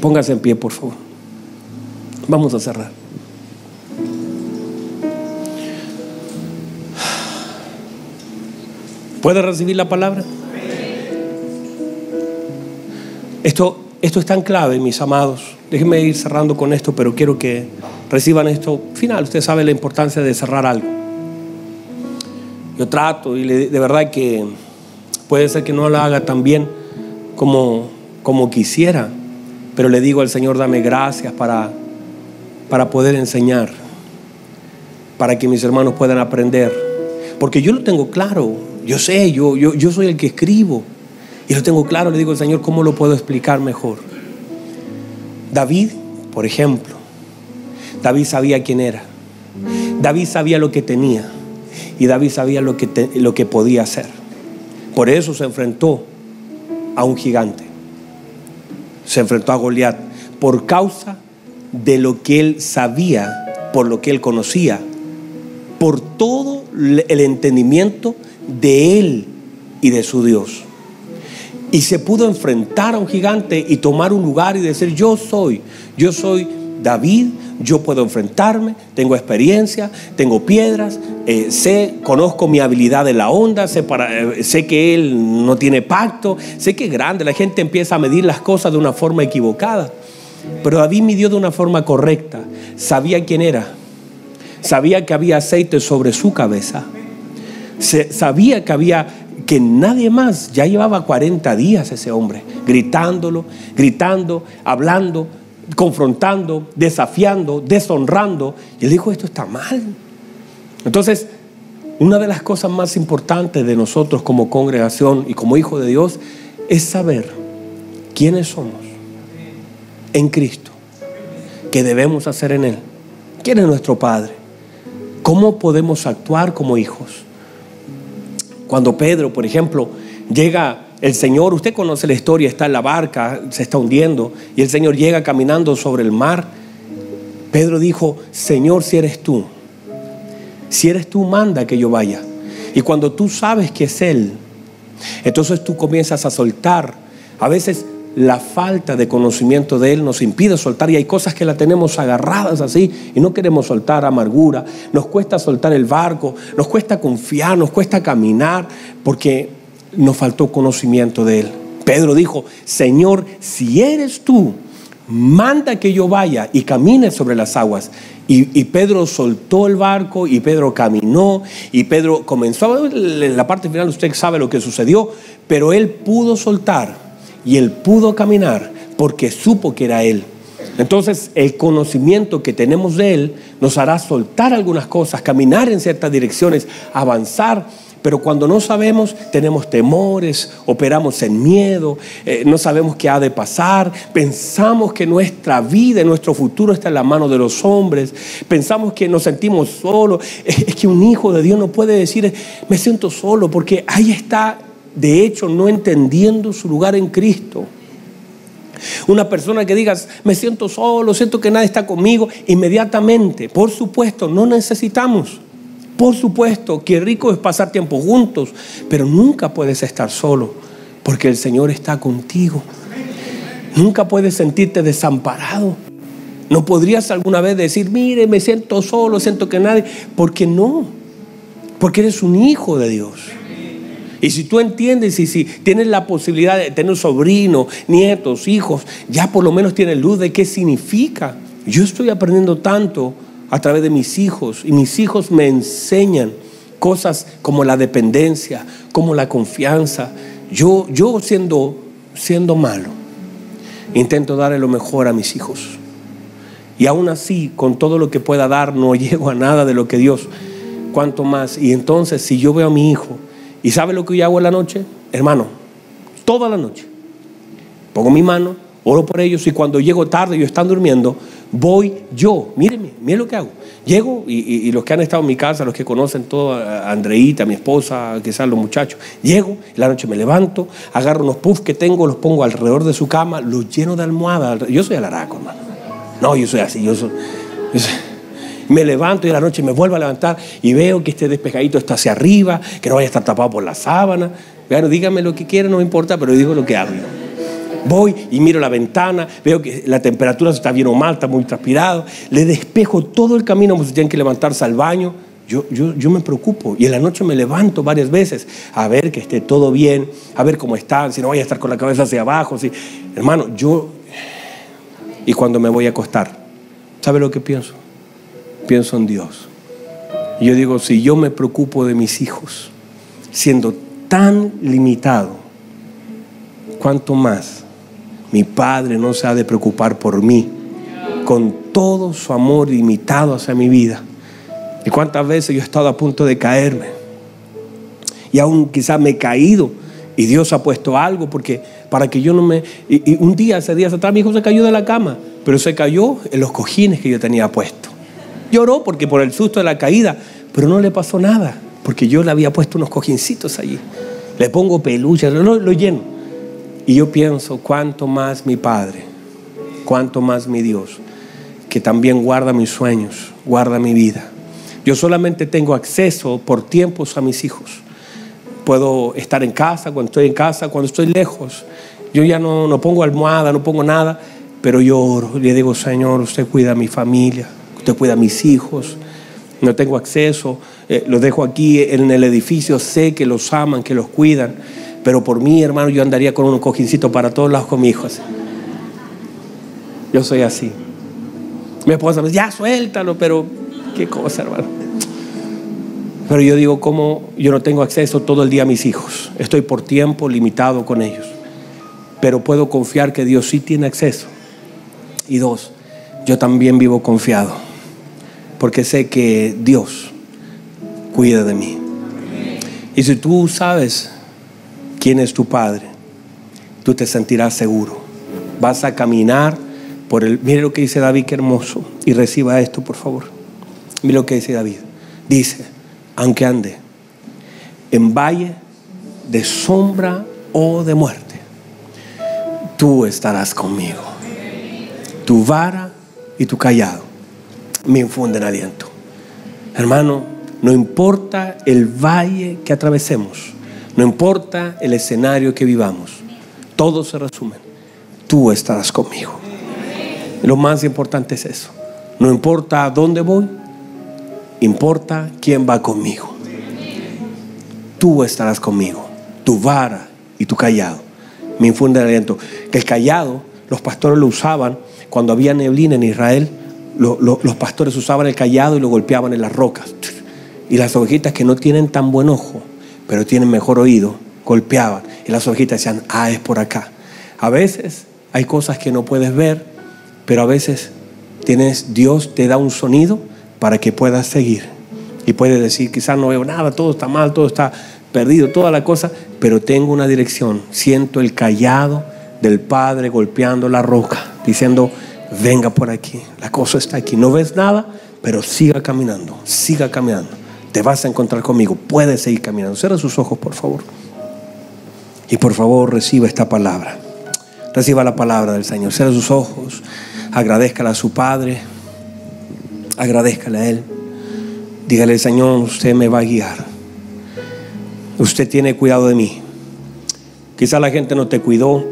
[0.00, 0.94] Póngase en pie, por favor.
[2.28, 2.90] Vamos a cerrar.
[9.20, 10.22] ¿Puede recibir la palabra?
[13.42, 15.56] Esto, esto es tan clave, mis amados.
[15.70, 17.66] Déjenme ir cerrando con esto, pero quiero que
[18.10, 19.24] reciban esto final.
[19.24, 20.88] Usted sabe la importancia de cerrar algo.
[22.78, 24.44] Yo trato y de verdad que
[25.28, 26.68] puede ser que no lo haga tan bien
[27.36, 27.88] como,
[28.22, 29.10] como quisiera
[29.76, 31.72] pero le digo al Señor, dame gracias para,
[32.68, 33.70] para poder enseñar,
[35.18, 36.72] para que mis hermanos puedan aprender.
[37.38, 38.56] Porque yo lo tengo claro,
[38.86, 40.82] yo sé, yo, yo, yo soy el que escribo.
[41.48, 43.98] Y lo tengo claro, le digo al Señor, ¿cómo lo puedo explicar mejor?
[45.52, 45.90] David,
[46.32, 46.94] por ejemplo,
[48.02, 49.04] David sabía quién era.
[50.00, 51.30] David sabía lo que tenía.
[51.98, 54.06] Y David sabía lo que, lo que podía hacer.
[54.94, 56.04] Por eso se enfrentó
[56.96, 57.63] a un gigante
[59.04, 59.96] se enfrentó a Goliat
[60.38, 61.18] por causa
[61.72, 64.80] de lo que él sabía, por lo que él conocía,
[65.78, 68.14] por todo el entendimiento
[68.60, 69.26] de él
[69.80, 70.62] y de su Dios.
[71.72, 75.60] Y se pudo enfrentar a un gigante y tomar un lugar y decir, yo soy,
[75.96, 76.46] yo soy
[76.82, 77.26] David,
[77.60, 83.64] yo puedo enfrentarme, tengo experiencia, tengo piedras, eh, sé, conozco mi habilidad de la onda,
[83.64, 87.98] eh, sé que él no tiene pacto, sé que es grande, la gente empieza a
[87.98, 89.92] medir las cosas de una forma equivocada.
[90.62, 92.40] Pero David midió de una forma correcta,
[92.76, 93.68] sabía quién era,
[94.60, 96.84] sabía que había aceite sobre su cabeza,
[98.10, 99.06] sabía que había
[99.46, 103.44] que nadie más, ya llevaba 40 días ese hombre, gritándolo,
[103.76, 105.26] gritando, hablando,
[105.76, 108.54] confrontando, desafiando, deshonrando.
[108.80, 109.82] Y él dijo, esto está mal.
[110.84, 111.26] Entonces,
[111.98, 116.18] una de las cosas más importantes de nosotros como congregación y como hijo de Dios
[116.68, 117.30] es saber
[118.14, 118.84] quiénes somos
[120.12, 120.70] en Cristo?
[121.70, 122.78] ¿Qué debemos hacer en Él?
[123.42, 124.32] ¿Quién es nuestro Padre?
[125.22, 127.24] ¿Cómo podemos actuar como hijos?
[128.66, 129.88] Cuando Pedro, por ejemplo,
[130.32, 134.62] llega el Señor, usted conoce la historia, está en la barca, se está hundiendo, y
[134.62, 136.46] el Señor llega caminando sobre el mar.
[137.52, 139.44] Pedro dijo, Señor, si eres tú,
[140.70, 142.22] si eres tú, manda que yo vaya.
[142.74, 144.32] Y cuando tú sabes que es Él,
[145.24, 146.94] entonces tú comienzas a soltar.
[147.38, 147.84] A veces
[148.16, 151.98] la falta de conocimiento de Él nos impide soltar y hay cosas que la tenemos
[151.98, 157.58] agarradas así y no queremos soltar amargura, nos cuesta soltar el barco, nos cuesta confiar,
[157.58, 158.66] nos cuesta caminar
[159.02, 159.63] porque
[159.96, 161.50] nos faltó conocimiento de Él.
[161.84, 164.54] Pedro dijo, Señor, si eres tú,
[165.08, 167.90] manda que yo vaya y camine sobre las aguas.
[168.26, 171.42] Y, y, Pedro soltó el barco y Pedro caminó
[171.72, 175.12] y Pedro comenzó, en la parte final usted sabe lo que sucedió,
[175.46, 176.96] pero él pudo soltar
[177.44, 180.24] y él pudo caminar porque supo que era él.
[180.78, 186.10] Entonces el conocimiento que tenemos de él nos hará soltar algunas cosas, caminar en ciertas
[186.10, 187.66] direcciones, avanzar.
[188.04, 191.96] Pero cuando no sabemos, tenemos temores, operamos en miedo,
[192.26, 196.94] eh, no sabemos qué ha de pasar, pensamos que nuestra vida, nuestro futuro está en
[196.96, 198.12] la mano de los hombres,
[198.46, 200.22] pensamos que nos sentimos solos.
[200.44, 202.30] Es que un hijo de Dios no puede decir,
[202.68, 204.58] me siento solo, porque ahí está
[204.94, 207.64] de hecho no entendiendo su lugar en Cristo.
[209.06, 214.28] Una persona que digas, me siento solo, siento que nadie está conmigo, inmediatamente, por supuesto,
[214.28, 215.40] no necesitamos.
[215.96, 218.50] Por supuesto, que rico es pasar tiempo juntos,
[218.88, 220.54] pero nunca puedes estar solo,
[221.02, 222.62] porque el Señor está contigo.
[223.76, 225.76] Nunca puedes sentirte desamparado.
[226.50, 229.84] No podrías alguna vez decir, mire, me siento solo, siento que nadie,
[230.16, 230.84] porque no,
[231.78, 233.12] porque eres un hijo de Dios.
[234.20, 239.30] Y si tú entiendes y si tienes la posibilidad de tener sobrinos, nietos, hijos, ya
[239.30, 241.36] por lo menos tienes luz de qué significa.
[241.66, 243.14] Yo estoy aprendiendo tanto
[243.50, 246.32] a través de mis hijos y mis hijos me enseñan
[246.78, 250.12] cosas como la dependencia, como la confianza.
[250.50, 251.76] Yo, yo siendo,
[252.14, 252.88] siendo malo,
[253.94, 255.78] intento darle lo mejor a mis hijos.
[256.78, 259.88] Y aún así, con todo lo que pueda dar, no llego a nada de lo
[259.88, 260.28] que Dios,
[260.92, 261.58] cuanto más.
[261.58, 263.18] Y entonces, si yo veo a mi hijo,
[263.64, 264.84] ¿Y sabe lo que yo hago en la noche?
[265.10, 265.46] Hermano,
[266.26, 266.86] toda la noche.
[267.94, 271.16] Pongo mi mano, oro por ellos y cuando llego tarde, ellos están durmiendo,
[271.54, 272.52] voy yo.
[272.56, 273.48] Mírenme, miren lo que hago.
[273.84, 277.54] Llego y, los que han estado en mi casa, los que conocen todo, Andreita, mi
[277.54, 282.16] esposa, quizás los muchachos, llego, la noche me levanto, agarro unos puffs que tengo, los
[282.16, 284.56] pongo alrededor de su cama, los lleno de almohada.
[284.68, 285.58] Yo soy alaraco, hermano.
[286.20, 287.10] No, yo soy así, yo soy
[288.68, 291.76] me levanto y en la noche me vuelvo a levantar y veo que este despejadito
[291.76, 294.30] está hacia arriba, que no vaya a estar tapado por la sábana.
[294.68, 296.92] Bueno, dígame lo que quiera, no me importa, pero digo lo que hago.
[297.86, 301.44] Voy y miro la ventana, veo que la temperatura está bien o mal, está muy
[301.44, 305.14] transpirado, le despejo todo el camino si tienen que levantarse al baño.
[305.46, 309.12] Yo, yo, yo, me preocupo y en la noche me levanto varias veces a ver
[309.12, 311.76] que esté todo bien, a ver cómo están, si no voy a estar con la
[311.76, 312.56] cabeza hacia abajo.
[312.56, 312.72] Si...
[313.14, 313.90] Hermano, yo...
[315.26, 316.30] Y cuando me voy a acostar,
[317.02, 317.74] ¿sabe lo que pienso?
[318.64, 319.48] pienso en Dios.
[320.40, 322.70] yo digo, si yo me preocupo de mis hijos,
[323.30, 323.74] siendo
[324.08, 325.36] tan limitado,
[326.80, 327.63] ¿cuánto más
[328.34, 330.48] mi Padre no se ha de preocupar por mí,
[331.24, 334.02] con todo su amor limitado hacia mi vida?
[334.84, 336.86] ¿Y cuántas veces yo he estado a punto de caerme?
[338.32, 339.70] Y aún quizás me he caído
[340.16, 342.64] y Dios ha puesto algo porque para que yo no me...
[342.88, 345.76] Y, un día, hace días atrás, mi hijo se cayó de la cama, pero se
[345.76, 347.90] cayó en los cojines que yo tenía puesto.
[348.50, 350.18] Lloró porque por el susto de la caída,
[350.52, 353.78] pero no le pasó nada, porque yo le había puesto unos cojincitos allí.
[354.40, 356.13] Le pongo peluche, lo, lo lleno.
[356.86, 359.04] Y yo pienso, cuánto más mi Padre,
[359.84, 360.98] cuánto más mi Dios,
[361.68, 364.30] que también guarda mis sueños, guarda mi vida.
[364.84, 367.80] Yo solamente tengo acceso por tiempos a mis hijos.
[368.64, 371.64] Puedo estar en casa, cuando estoy en casa, cuando estoy lejos.
[372.12, 374.20] Yo ya no, no pongo almohada, no pongo nada,
[374.60, 375.38] pero lloro.
[375.38, 377.48] Le digo, Señor, usted cuida a mi familia
[377.84, 378.96] usted cuida a mis hijos,
[379.60, 380.58] no tengo acceso,
[380.88, 384.54] eh, los dejo aquí en el edificio, sé que los aman, que los cuidan,
[385.04, 387.80] pero por mí, hermano, yo andaría con un cojincito para todos lados con.
[390.12, 390.72] Yo soy así.
[391.86, 393.44] Mi esposa me dice, ya suéltalo, pero
[393.94, 394.64] qué cosa, hermano.
[396.28, 399.30] Pero yo digo, ¿cómo yo no tengo acceso todo el día a mis hijos?
[399.38, 401.26] Estoy por tiempo limitado con ellos.
[402.20, 404.26] Pero puedo confiar que Dios sí tiene acceso.
[405.28, 405.72] Y dos,
[406.26, 407.52] yo también vivo confiado
[408.64, 410.10] porque sé que Dios
[411.14, 411.76] cuida de mí.
[412.96, 414.10] Y si tú sabes
[415.04, 415.82] quién es tu Padre,
[416.82, 418.00] tú te sentirás seguro.
[418.58, 419.54] Vas a caminar
[420.08, 420.38] por el...
[420.38, 421.84] Mire lo que dice David, qué hermoso.
[422.06, 423.24] Y reciba esto, por favor.
[424.02, 424.78] Mire lo que dice David.
[425.28, 425.66] Dice,
[426.16, 426.78] aunque ande
[427.90, 428.54] en valle
[429.28, 430.24] de sombra
[430.54, 431.34] o de muerte,
[432.78, 434.00] tú estarás conmigo.
[435.26, 435.92] Tu vara
[436.38, 437.02] y tu callado
[437.84, 438.88] me infunden aliento.
[439.74, 440.24] Hermano,
[440.62, 443.53] no importa el valle que atravesemos,
[443.96, 446.12] no importa el escenario que vivamos,
[446.76, 447.56] todo se resume.
[448.26, 449.32] Tú estarás conmigo.
[450.42, 451.70] Lo más importante es eso.
[452.18, 453.48] No importa a dónde voy,
[454.60, 456.34] importa quién va conmigo.
[457.98, 459.06] Tú estarás conmigo.
[459.44, 461.04] Tu vara y tu callado
[461.58, 462.38] me infunden aliento.
[462.70, 464.78] Que el callado, los pastores lo usaban
[465.10, 466.48] cuando había neblina en Israel.
[466.98, 469.94] los pastores usaban el callado y lo golpeaban en las rocas.
[470.70, 472.62] Y las ovejitas que no tienen tan buen ojo,
[473.06, 475.02] pero tienen mejor oído, golpeaban.
[475.26, 476.90] Y las ovejitas decían, ah, es por acá.
[477.38, 479.64] A veces hay cosas que no puedes ver,
[480.26, 480.90] pero a veces
[481.44, 483.18] tienes, Dios te da un sonido
[483.58, 484.64] para que puedas seguir.
[485.26, 487.72] Y puedes decir, quizás no veo nada, todo está mal, todo está
[488.12, 490.62] perdido, toda la cosa, pero tengo una dirección.
[490.70, 492.04] Siento el callado
[492.42, 494.90] del Padre golpeando la roca, diciendo,
[495.42, 497.16] venga por aquí, la cosa está aquí.
[497.16, 497.86] No ves nada,
[498.22, 500.43] pero siga caminando, siga caminando.
[500.74, 502.74] Te vas a encontrar conmigo, puedes seguir caminando.
[502.74, 503.84] Cierra sus ojos, por favor.
[505.30, 506.98] Y por favor, reciba esta palabra.
[507.72, 508.92] Reciba la palabra del Señor.
[508.92, 509.84] Cierra sus ojos.
[510.32, 511.60] Agradezcala a su Padre.
[512.96, 513.84] Agradezcale a Él.
[514.88, 516.64] Dígale, Señor, usted me va a guiar.
[518.18, 519.42] Usted tiene cuidado de mí.
[520.58, 521.84] Quizá la gente no te cuidó.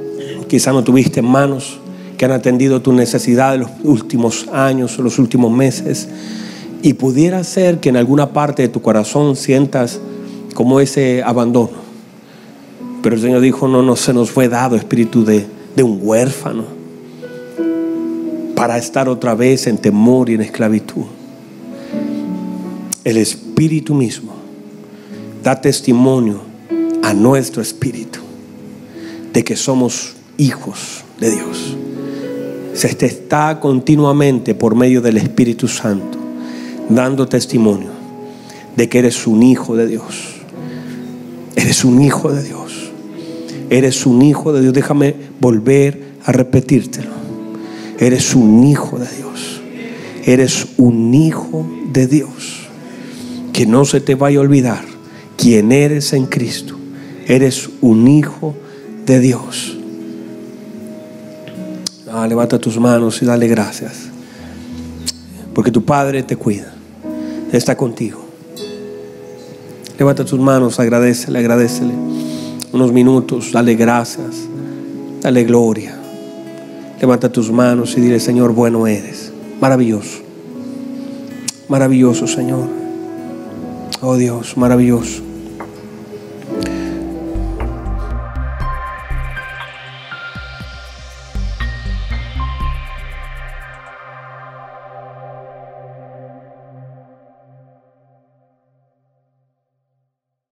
[0.49, 1.79] Quizá no tuviste manos
[2.19, 6.09] que han atendido tu necesidad de los últimos años los últimos meses.
[6.83, 10.01] Y pudiera ser que en alguna parte de tu corazón sientas
[10.55, 11.83] como ese abandono.
[13.03, 16.65] Pero el Señor dijo, no, no se nos fue dado espíritu de de un huérfano
[18.55, 21.05] para estar otra vez en temor y en esclavitud.
[23.05, 24.33] El Espíritu mismo
[25.43, 26.41] da testimonio
[27.03, 28.21] a nuestro espíritu
[29.33, 31.77] de que somos hijos de Dios.
[32.75, 36.19] Se está continuamente por medio del Espíritu Santo
[36.89, 37.91] dando testimonio
[38.77, 40.41] de que eres un hijo de Dios.
[41.57, 42.91] Eres un hijo de Dios.
[43.71, 44.73] Eres un hijo de Dios.
[44.73, 47.11] Déjame volver a repetírtelo.
[47.99, 49.61] Eres un hijo de Dios.
[50.25, 52.69] Eres un hijo de Dios.
[53.53, 54.85] Que no se te vaya a olvidar
[55.37, 56.77] quién eres en Cristo.
[57.27, 58.55] Eres un hijo
[59.07, 59.77] de Dios.
[62.11, 64.12] Ah, levanta tus manos y dale gracias.
[65.55, 66.73] Porque tu Padre te cuida.
[67.53, 68.25] Está contigo.
[69.99, 71.93] Levanta tus manos, agradecele, agradecele
[72.73, 74.49] unos minutos, dale gracias,
[75.21, 75.95] dale gloria.
[77.01, 79.33] Levanta tus manos y dile, Señor, bueno eres.
[79.61, 80.21] Maravilloso.
[81.69, 82.69] Maravilloso, Señor.
[84.01, 85.32] Oh Dios, maravilloso.